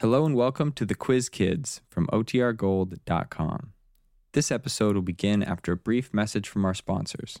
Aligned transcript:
Hello 0.00 0.24
and 0.24 0.36
welcome 0.36 0.70
to 0.74 0.86
the 0.86 0.94
Quiz 0.94 1.28
Kids 1.28 1.80
from 1.90 2.06
OTRGold.com. 2.12 3.72
This 4.30 4.52
episode 4.52 4.94
will 4.94 5.02
begin 5.02 5.42
after 5.42 5.72
a 5.72 5.76
brief 5.76 6.14
message 6.14 6.48
from 6.48 6.64
our 6.64 6.72
sponsors. 6.72 7.40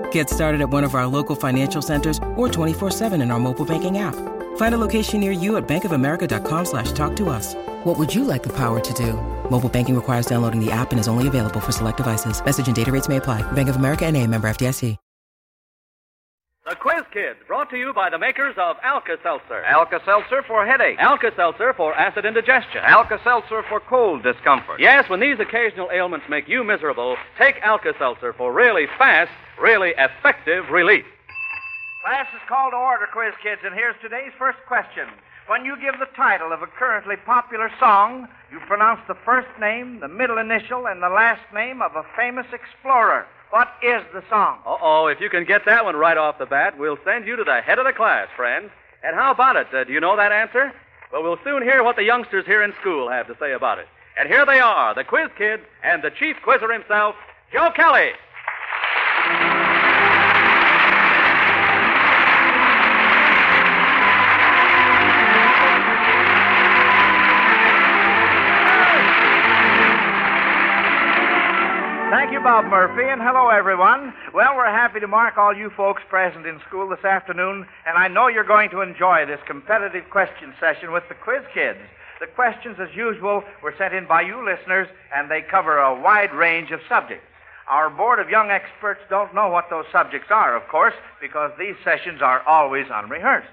Get 0.11 0.29
started 0.29 0.61
at 0.61 0.69
one 0.69 0.85
of 0.85 0.95
our 0.95 1.07
local 1.07 1.35
financial 1.35 1.81
centers 1.81 2.17
or 2.37 2.47
24-7 2.47 3.21
in 3.21 3.31
our 3.31 3.39
mobile 3.39 3.65
banking 3.65 3.97
app. 3.97 4.15
Find 4.55 4.73
a 4.75 4.77
location 4.77 5.19
near 5.19 5.31
you 5.31 5.57
at 5.57 5.67
bankofamerica.com 5.67 6.65
slash 6.65 6.93
talk 6.93 7.15
to 7.17 7.29
us. 7.29 7.55
What 7.83 7.97
would 7.99 8.13
you 8.13 8.23
like 8.23 8.43
the 8.43 8.53
power 8.55 8.79
to 8.79 8.93
do? 8.93 9.13
Mobile 9.49 9.69
banking 9.69 9.95
requires 9.95 10.25
downloading 10.25 10.63
the 10.63 10.71
app 10.71 10.91
and 10.91 10.99
is 10.99 11.09
only 11.09 11.27
available 11.27 11.59
for 11.59 11.73
select 11.73 11.97
devices. 11.97 12.43
Message 12.43 12.67
and 12.67 12.75
data 12.75 12.91
rates 12.91 13.09
may 13.09 13.17
apply. 13.17 13.43
Bank 13.51 13.67
of 13.69 13.75
America 13.75 14.05
and 14.05 14.15
a 14.15 14.25
member 14.25 14.49
FDIC. 14.49 14.97
The 16.63 16.75
Quiz 16.77 17.03
Kid, 17.11 17.35
brought 17.47 17.69
to 17.71 17.77
you 17.77 17.91
by 17.91 18.09
the 18.09 18.17
makers 18.17 18.55
of 18.55 18.77
Alka-Seltzer. 18.81 19.63
Alka-Seltzer 19.63 20.43
for 20.43 20.65
headache. 20.65 20.97
Alka-Seltzer 20.99 21.73
for 21.73 21.93
acid 21.95 22.23
indigestion. 22.23 22.81
Alka-Seltzer 22.85 23.63
for 23.67 23.81
cold 23.81 24.23
discomfort. 24.23 24.79
Yes, 24.79 25.09
when 25.09 25.19
these 25.19 25.37
occasional 25.39 25.89
ailments 25.91 26.27
make 26.29 26.47
you 26.47 26.63
miserable, 26.63 27.17
take 27.37 27.55
Alka-Seltzer 27.61 28.33
for 28.33 28.53
really 28.53 28.85
fast, 28.97 29.31
really 29.61 29.93
effective 29.97 30.69
relief. 30.69 31.05
Class 32.03 32.25
is 32.33 32.41
called 32.49 32.73
to 32.73 32.77
order, 32.77 33.07
Quiz 33.13 33.33
Kids, 33.43 33.61
and 33.63 33.75
here's 33.75 33.95
today's 34.01 34.31
first 34.39 34.57
question. 34.67 35.07
When 35.47 35.65
you 35.65 35.75
give 35.79 35.99
the 35.99 36.09
title 36.15 36.51
of 36.51 36.63
a 36.63 36.67
currently 36.67 37.15
popular 37.15 37.69
song, 37.79 38.27
you 38.51 38.59
pronounce 38.67 39.01
the 39.07 39.17
first 39.23 39.47
name, 39.59 39.99
the 39.99 40.07
middle 40.07 40.39
initial, 40.39 40.87
and 40.87 41.01
the 41.01 41.09
last 41.09 41.41
name 41.53 41.81
of 41.81 41.95
a 41.95 42.05
famous 42.17 42.47
explorer. 42.51 43.27
What 43.51 43.67
is 43.83 44.01
the 44.13 44.23
song? 44.29 44.59
Uh 44.65 44.77
oh, 44.81 45.07
if 45.07 45.19
you 45.19 45.29
can 45.29 45.45
get 45.45 45.65
that 45.65 45.85
one 45.85 45.95
right 45.95 46.17
off 46.17 46.39
the 46.39 46.45
bat, 46.45 46.79
we'll 46.79 46.97
send 47.05 47.27
you 47.27 47.35
to 47.35 47.43
the 47.43 47.61
head 47.61 47.77
of 47.77 47.85
the 47.85 47.93
class, 47.93 48.29
friends. 48.35 48.71
And 49.03 49.15
how 49.15 49.31
about 49.31 49.57
it? 49.57 49.67
Uh, 49.73 49.83
do 49.83 49.93
you 49.93 49.99
know 49.99 50.15
that 50.15 50.31
answer? 50.31 50.71
Well, 51.11 51.21
we'll 51.21 51.39
soon 51.43 51.61
hear 51.61 51.83
what 51.83 51.97
the 51.97 52.03
youngsters 52.03 52.45
here 52.45 52.63
in 52.63 52.73
school 52.79 53.09
have 53.09 53.27
to 53.27 53.35
say 53.39 53.51
about 53.51 53.77
it. 53.77 53.87
And 54.17 54.27
here 54.29 54.45
they 54.45 54.59
are, 54.59 54.95
the 54.95 55.03
Quiz 55.03 55.29
Kids 55.37 55.63
and 55.83 56.01
the 56.01 56.11
chief 56.11 56.37
quizzer 56.43 56.71
himself, 56.71 57.15
Joe 57.51 57.69
Kelly. 57.75 58.11
Bob 72.51 72.65
Murphy, 72.65 73.07
and 73.07 73.21
hello, 73.21 73.47
everyone. 73.47 74.13
Well, 74.33 74.57
we're 74.57 74.65
happy 74.65 74.99
to 74.99 75.07
mark 75.07 75.37
all 75.37 75.55
you 75.55 75.69
folks 75.69 76.01
present 76.09 76.45
in 76.45 76.59
school 76.67 76.89
this 76.89 77.05
afternoon, 77.05 77.65
and 77.87 77.97
I 77.97 78.09
know 78.09 78.27
you're 78.27 78.43
going 78.43 78.69
to 78.71 78.81
enjoy 78.81 79.25
this 79.25 79.39
competitive 79.47 80.03
question 80.09 80.53
session 80.59 80.91
with 80.91 81.03
the 81.07 81.15
Quiz 81.15 81.43
Kids. 81.53 81.79
The 82.19 82.27
questions, 82.27 82.75
as 82.77 82.93
usual, 82.93 83.41
were 83.63 83.73
sent 83.77 83.93
in 83.93 84.05
by 84.05 84.23
you 84.23 84.43
listeners, 84.43 84.89
and 85.15 85.31
they 85.31 85.43
cover 85.49 85.77
a 85.77 85.95
wide 85.97 86.33
range 86.33 86.71
of 86.71 86.81
subjects. 86.89 87.23
Our 87.69 87.89
board 87.89 88.19
of 88.19 88.29
young 88.29 88.51
experts 88.51 88.99
don't 89.09 89.33
know 89.33 89.47
what 89.47 89.69
those 89.69 89.85
subjects 89.89 90.27
are, 90.29 90.53
of 90.53 90.67
course, 90.67 90.95
because 91.21 91.51
these 91.57 91.75
sessions 91.85 92.21
are 92.21 92.41
always 92.45 92.87
unrehearsed. 92.91 93.47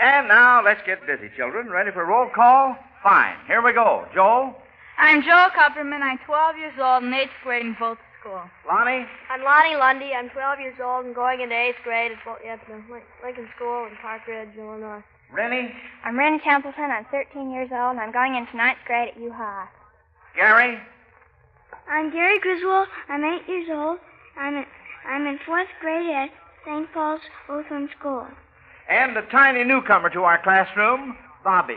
And 0.00 0.28
now, 0.28 0.62
let's 0.64 0.86
get 0.86 1.04
busy, 1.08 1.28
children. 1.36 1.70
Ready 1.70 1.90
for 1.90 2.04
roll 2.04 2.30
call? 2.32 2.78
Fine. 3.02 3.34
Here 3.48 3.62
we 3.62 3.72
go. 3.72 4.06
Joel? 4.14 4.54
I'm 4.96 5.24
Joel 5.24 5.50
Kupperman. 5.50 6.02
I'm 6.02 6.18
12 6.24 6.56
years 6.56 6.74
old 6.80 7.02
and 7.02 7.12
eighth 7.12 7.34
grade 7.42 7.66
in 7.66 7.74
both 7.80 7.98
schools. 8.24 8.48
Lonnie? 8.66 9.04
I'm 9.30 9.42
Lonnie 9.44 9.76
Lundy. 9.76 10.12
I'm 10.16 10.30
12 10.30 10.60
years 10.60 10.78
old 10.82 11.04
and 11.04 11.14
going 11.14 11.40
into 11.40 11.54
eighth 11.54 11.76
grade 11.84 12.12
at, 12.12 12.24
Bo- 12.24 12.48
at 12.48 12.60
the 12.66 12.80
Lincoln 13.22 13.48
School 13.56 13.86
in 13.86 13.96
Park 14.00 14.26
Ridge, 14.26 14.48
Illinois. 14.56 15.02
Rennie? 15.32 15.72
I'm 16.04 16.18
Rennie 16.18 16.40
Templeton. 16.40 16.90
I'm 16.90 17.04
13 17.10 17.50
years 17.50 17.68
old, 17.72 17.92
and 17.92 18.00
I'm 18.00 18.12
going 18.12 18.34
into 18.34 18.56
ninth 18.56 18.78
grade 18.86 19.10
at 19.14 19.20
U 19.20 19.32
High. 19.32 19.66
Gary? 20.36 20.78
I'm 21.88 22.10
Gary 22.10 22.38
Griswold. 22.40 22.88
I'm 23.08 23.24
eight 23.24 23.46
years 23.46 23.68
old. 23.70 23.98
I'm 24.38 24.56
in, 24.56 24.64
I'm 25.06 25.26
in 25.26 25.38
fourth 25.44 25.68
grade 25.80 26.10
at 26.10 26.30
St. 26.64 26.92
Paul's 26.92 27.20
Lutheran 27.48 27.88
School. 27.98 28.26
And 28.88 29.16
a 29.16 29.22
tiny 29.22 29.64
newcomer 29.64 30.10
to 30.10 30.22
our 30.22 30.42
classroom, 30.42 31.16
Bobby. 31.42 31.76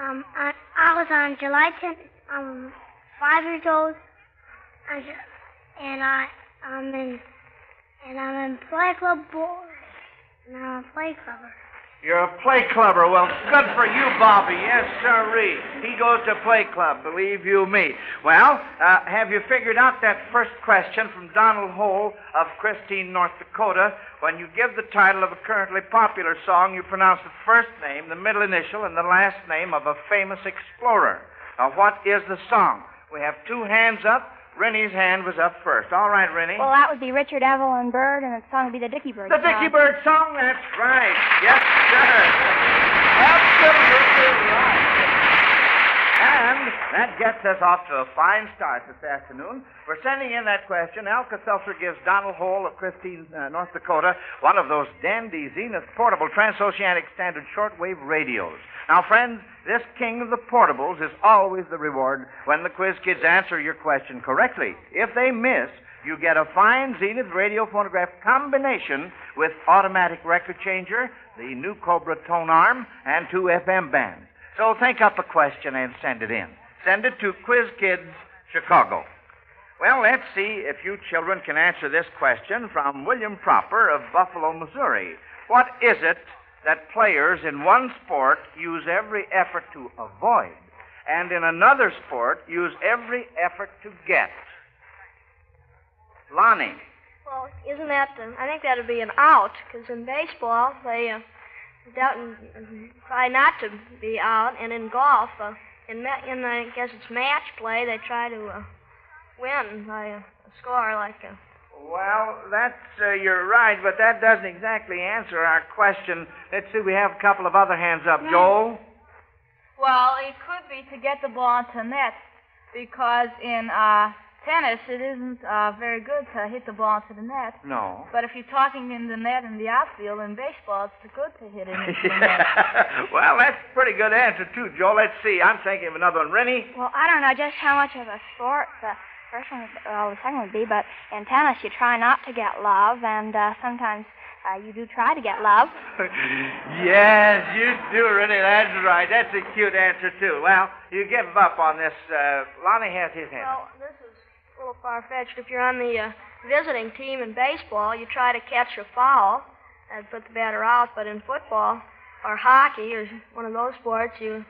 Um, 0.00 0.24
I, 0.36 0.52
I 0.78 0.94
was 0.94 1.08
on 1.10 1.36
July 1.40 1.70
10th. 1.82 1.96
I'm 2.30 2.72
five 3.18 3.44
years 3.44 3.62
old, 3.66 3.94
and, 4.94 5.04
and 5.80 6.02
I 6.02 6.26
I'm 6.64 6.94
in 6.94 7.20
and 8.06 8.18
I'm 8.18 8.50
in 8.50 8.58
play 8.68 8.94
club 8.98 9.18
board. 9.32 9.68
And 10.46 10.56
I'm 10.56 10.84
a 10.84 10.92
play 10.94 11.16
clubber. 11.24 11.52
You're 12.02 12.24
a 12.24 12.42
play 12.42 12.64
clubber. 12.72 13.10
Well, 13.10 13.26
good 13.50 13.66
for 13.74 13.84
you, 13.84 14.06
Bobby. 14.20 14.54
Yes, 14.54 14.86
sirree. 15.02 15.58
He 15.82 15.98
goes 15.98 16.20
to 16.26 16.36
play 16.44 16.64
club, 16.72 17.02
believe 17.02 17.44
you 17.44 17.66
me. 17.66 17.90
Well, 18.24 18.60
uh, 18.80 19.04
have 19.04 19.32
you 19.32 19.40
figured 19.48 19.76
out 19.76 20.00
that 20.00 20.30
first 20.30 20.52
question 20.64 21.08
from 21.12 21.28
Donald 21.34 21.72
Hole 21.72 22.14
of 22.38 22.46
Christine, 22.60 23.12
North 23.12 23.32
Dakota? 23.40 23.94
When 24.20 24.38
you 24.38 24.46
give 24.54 24.76
the 24.76 24.88
title 24.92 25.24
of 25.24 25.32
a 25.32 25.38
currently 25.44 25.80
popular 25.90 26.36
song, 26.46 26.72
you 26.72 26.84
pronounce 26.84 27.20
the 27.24 27.34
first 27.44 27.68
name, 27.82 28.08
the 28.08 28.14
middle 28.14 28.42
initial, 28.42 28.84
and 28.84 28.96
the 28.96 29.02
last 29.02 29.36
name 29.48 29.74
of 29.74 29.86
a 29.86 29.96
famous 30.08 30.38
explorer. 30.46 31.20
Now, 31.58 31.76
what 31.76 31.98
is 32.06 32.22
the 32.28 32.38
song? 32.48 32.84
We 33.12 33.18
have 33.20 33.34
two 33.48 33.64
hands 33.64 34.04
up. 34.06 34.37
Rennie's 34.58 34.90
hand 34.92 35.24
was 35.24 35.38
up 35.38 35.54
first. 35.62 35.92
All 35.92 36.10
right, 36.10 36.26
Rennie. 36.34 36.58
Well, 36.58 36.70
that 36.70 36.90
would 36.90 36.98
be 37.00 37.12
Richard 37.12 37.42
Evelyn 37.42 37.90
Byrd, 37.90 38.24
and 38.24 38.34
the 38.34 38.42
song 38.50 38.64
would 38.66 38.72
be 38.72 38.80
the 38.82 38.88
Dickie 38.88 39.12
Bird 39.12 39.30
The 39.30 39.38
song. 39.40 39.46
Dickie 39.46 39.70
Bird 39.70 39.94
song, 40.02 40.34
that's 40.34 40.58
right. 40.78 41.14
Yes, 41.46 41.62
sir. 41.94 42.18
Absolutely 43.22 44.28
right. 44.34 44.47
And 46.18 46.72
that 46.92 47.18
gets 47.18 47.44
us 47.44 47.62
off 47.62 47.86
to 47.88 47.94
a 48.02 48.06
fine 48.16 48.48
start 48.56 48.82
this 48.88 49.02
afternoon. 49.08 49.62
We're 49.86 50.02
sending 50.02 50.32
in 50.32 50.44
that 50.46 50.66
question. 50.66 51.06
Alka 51.06 51.38
Seltzer 51.44 51.74
gives 51.78 51.96
Donald 52.04 52.34
Hall 52.34 52.66
of 52.66 52.74
Christine, 52.76 53.26
uh, 53.36 53.48
North 53.48 53.72
Dakota, 53.72 54.16
one 54.40 54.58
of 54.58 54.68
those 54.68 54.86
dandy 55.02 55.48
Zenith 55.54 55.84
portable 55.96 56.28
transoceanic 56.28 57.04
standard 57.14 57.44
shortwave 57.54 58.04
radios. 58.04 58.58
Now, 58.88 59.02
friends, 59.06 59.40
this 59.66 59.82
king 59.98 60.22
of 60.22 60.30
the 60.30 60.38
portables 60.50 61.02
is 61.04 61.12
always 61.22 61.64
the 61.70 61.78
reward 61.78 62.26
when 62.46 62.62
the 62.62 62.70
quiz 62.70 62.96
kids 63.04 63.20
answer 63.22 63.60
your 63.60 63.74
question 63.74 64.20
correctly. 64.20 64.74
If 64.92 65.14
they 65.14 65.30
miss, 65.30 65.68
you 66.04 66.16
get 66.18 66.36
a 66.36 66.46
fine 66.54 66.96
Zenith 66.98 67.32
radio 67.34 67.66
phonograph 67.70 68.08
combination 68.24 69.12
with 69.36 69.52
automatic 69.68 70.24
record 70.24 70.56
changer, 70.64 71.10
the 71.36 71.54
new 71.54 71.74
Cobra 71.74 72.16
tone 72.26 72.50
arm, 72.50 72.86
and 73.04 73.26
two 73.30 73.50
FM 73.52 73.92
bands. 73.92 74.27
So 74.58 74.74
think 74.80 75.00
up 75.00 75.20
a 75.20 75.22
question 75.22 75.76
and 75.76 75.94
send 76.02 76.20
it 76.20 76.32
in. 76.32 76.48
Send 76.84 77.04
it 77.04 77.14
to 77.20 77.32
Quiz 77.44 77.68
Kids, 77.78 78.02
Chicago. 78.52 79.04
Well, 79.80 80.02
let's 80.02 80.24
see 80.34 80.66
if 80.66 80.78
you 80.84 80.98
children 81.08 81.40
can 81.46 81.56
answer 81.56 81.88
this 81.88 82.06
question 82.18 82.68
from 82.72 83.04
William 83.04 83.36
Proper 83.36 83.88
of 83.88 84.02
Buffalo, 84.12 84.52
Missouri. 84.52 85.14
What 85.46 85.66
is 85.80 85.96
it 86.02 86.18
that 86.64 86.90
players 86.92 87.38
in 87.46 87.62
one 87.62 87.92
sport 88.04 88.40
use 88.60 88.82
every 88.90 89.26
effort 89.32 89.62
to 89.74 89.92
avoid, 89.96 90.50
and 91.08 91.30
in 91.30 91.44
another 91.44 91.92
sport 92.06 92.42
use 92.48 92.72
every 92.82 93.26
effort 93.40 93.70
to 93.84 93.92
get? 94.08 94.30
Lonnie. 96.34 96.74
Well, 97.24 97.48
isn't 97.70 97.86
that? 97.86 98.08
Uh, 98.18 98.32
I 98.40 98.48
think 98.48 98.64
that'd 98.64 98.88
be 98.88 99.00
an 99.00 99.12
out 99.16 99.52
because 99.70 99.88
in 99.88 100.04
baseball 100.04 100.72
they 100.82 101.10
uh, 101.10 101.20
don't 101.94 102.36
try 103.06 103.28
not 103.28 103.54
to 103.60 103.68
be 104.00 104.18
out, 104.20 104.54
and 104.60 104.72
in 104.72 104.88
golf, 104.88 105.30
uh, 105.40 105.52
in 105.88 106.02
ma- 106.02 106.24
in 106.30 106.44
I 106.44 106.66
guess 106.74 106.90
it's 106.94 107.10
match 107.10 107.42
play, 107.58 107.84
they 107.86 107.98
try 108.06 108.28
to 108.28 108.46
uh, 108.46 108.62
win 109.40 109.86
by 109.86 110.06
a, 110.06 110.16
a 110.18 110.50
score 110.60 110.94
like 110.94 111.22
a. 111.24 111.38
Well, 111.90 112.38
that's 112.50 112.74
uh, 113.00 113.12
you're 113.12 113.46
right, 113.46 113.78
but 113.82 113.94
that 113.98 114.20
doesn't 114.20 114.44
exactly 114.44 115.00
answer 115.00 115.38
our 115.38 115.62
question. 115.74 116.26
Let's 116.52 116.66
see, 116.72 116.80
we 116.80 116.92
have 116.92 117.12
a 117.12 117.20
couple 117.20 117.46
of 117.46 117.54
other 117.54 117.76
hands 117.76 118.02
up. 118.08 118.20
Joel. 118.30 118.78
Well, 119.80 120.16
it 120.26 120.34
could 120.44 120.66
be 120.68 120.82
to 120.90 121.00
get 121.00 121.18
the 121.22 121.28
ball 121.28 121.64
into 121.64 121.88
net 121.88 122.12
because 122.74 123.28
in 123.42 123.70
uh, 123.70 124.12
tennis 124.48 124.80
it 124.88 125.00
isn't 125.04 125.44
uh, 125.44 125.72
very 125.78 126.00
good 126.00 126.24
to 126.32 126.48
hit 126.48 126.64
the 126.64 126.72
ball 126.72 127.02
into 127.04 127.20
the 127.20 127.26
net. 127.26 127.54
No. 127.64 128.08
But 128.12 128.24
if 128.24 128.30
you're 128.34 128.48
talking 128.48 128.92
in 128.92 129.08
the 129.08 129.16
net 129.16 129.44
in 129.44 129.58
the 129.58 129.68
outfield 129.68 130.20
in 130.20 130.34
baseball, 130.34 130.88
it's 130.88 131.12
good 131.12 131.32
to 131.44 131.52
hit 131.52 131.68
it 131.68 131.76
into 131.76 132.08
the 132.08 132.08
net. 132.24 132.46
well, 133.12 133.36
that's 133.36 133.60
a 133.60 133.74
pretty 133.74 133.92
good 133.92 134.12
answer, 134.12 134.48
too, 134.54 134.72
Joe. 134.78 134.94
Let's 134.96 135.12
see. 135.22 135.40
I'm 135.44 135.60
thinking 135.62 135.88
of 135.88 135.96
another 135.96 136.24
one. 136.24 136.32
Rennie? 136.32 136.64
Well, 136.76 136.90
I 136.96 137.04
don't 137.06 137.20
know 137.20 137.36
just 137.36 137.60
how 137.60 137.76
much 137.76 137.92
of 137.94 138.08
a 138.08 138.20
sport 138.34 138.68
the 138.80 138.96
first 139.30 139.52
one, 139.52 139.68
well, 139.84 140.10
the 140.10 140.16
second 140.24 140.40
would 140.40 140.52
be, 140.52 140.64
but 140.64 140.84
in 141.12 141.24
tennis 141.26 141.58
you 141.62 141.68
try 141.68 141.98
not 141.98 142.24
to 142.26 142.32
get 142.32 142.62
love, 142.62 143.04
and 143.04 143.36
uh, 143.36 143.52
sometimes 143.60 144.06
uh, 144.48 144.56
you 144.56 144.72
do 144.72 144.86
try 144.86 145.14
to 145.14 145.20
get 145.20 145.42
love. 145.42 145.68
yes, 146.84 147.44
you 147.52 147.74
do, 147.92 148.08
Rennie. 148.08 148.40
That's 148.40 148.72
right. 148.84 149.08
That's 149.10 149.28
a 149.34 149.42
cute 149.54 149.74
answer, 149.74 150.12
too. 150.20 150.40
Well, 150.42 150.70
you 150.90 151.04
give 151.04 151.36
up 151.36 151.58
on 151.58 151.76
this. 151.76 151.92
Uh, 152.08 152.44
Lonnie 152.64 152.94
has 152.94 153.10
his 153.12 153.28
hand. 153.28 153.44
Well, 153.44 153.68
this 153.78 153.92
is 153.97 153.97
a 154.58 154.60
little 154.60 154.76
far 154.82 155.04
fetched. 155.08 155.38
If 155.38 155.50
you're 155.50 155.60
on 155.60 155.78
the 155.78 155.98
uh, 155.98 156.12
visiting 156.48 156.90
team 156.96 157.22
in 157.22 157.32
baseball, 157.34 157.94
you 157.94 158.06
try 158.06 158.32
to 158.32 158.40
catch 158.50 158.78
a 158.78 158.84
foul 158.94 159.42
and 159.94 160.08
put 160.10 160.26
the 160.26 160.34
batter 160.34 160.64
out. 160.64 160.90
But 160.96 161.06
in 161.06 161.22
football 161.26 161.80
or 162.24 162.36
hockey 162.36 162.94
or 162.94 163.08
one 163.34 163.44
of 163.44 163.52
those 163.52 163.72
sports, 163.80 164.14
you 164.20 164.44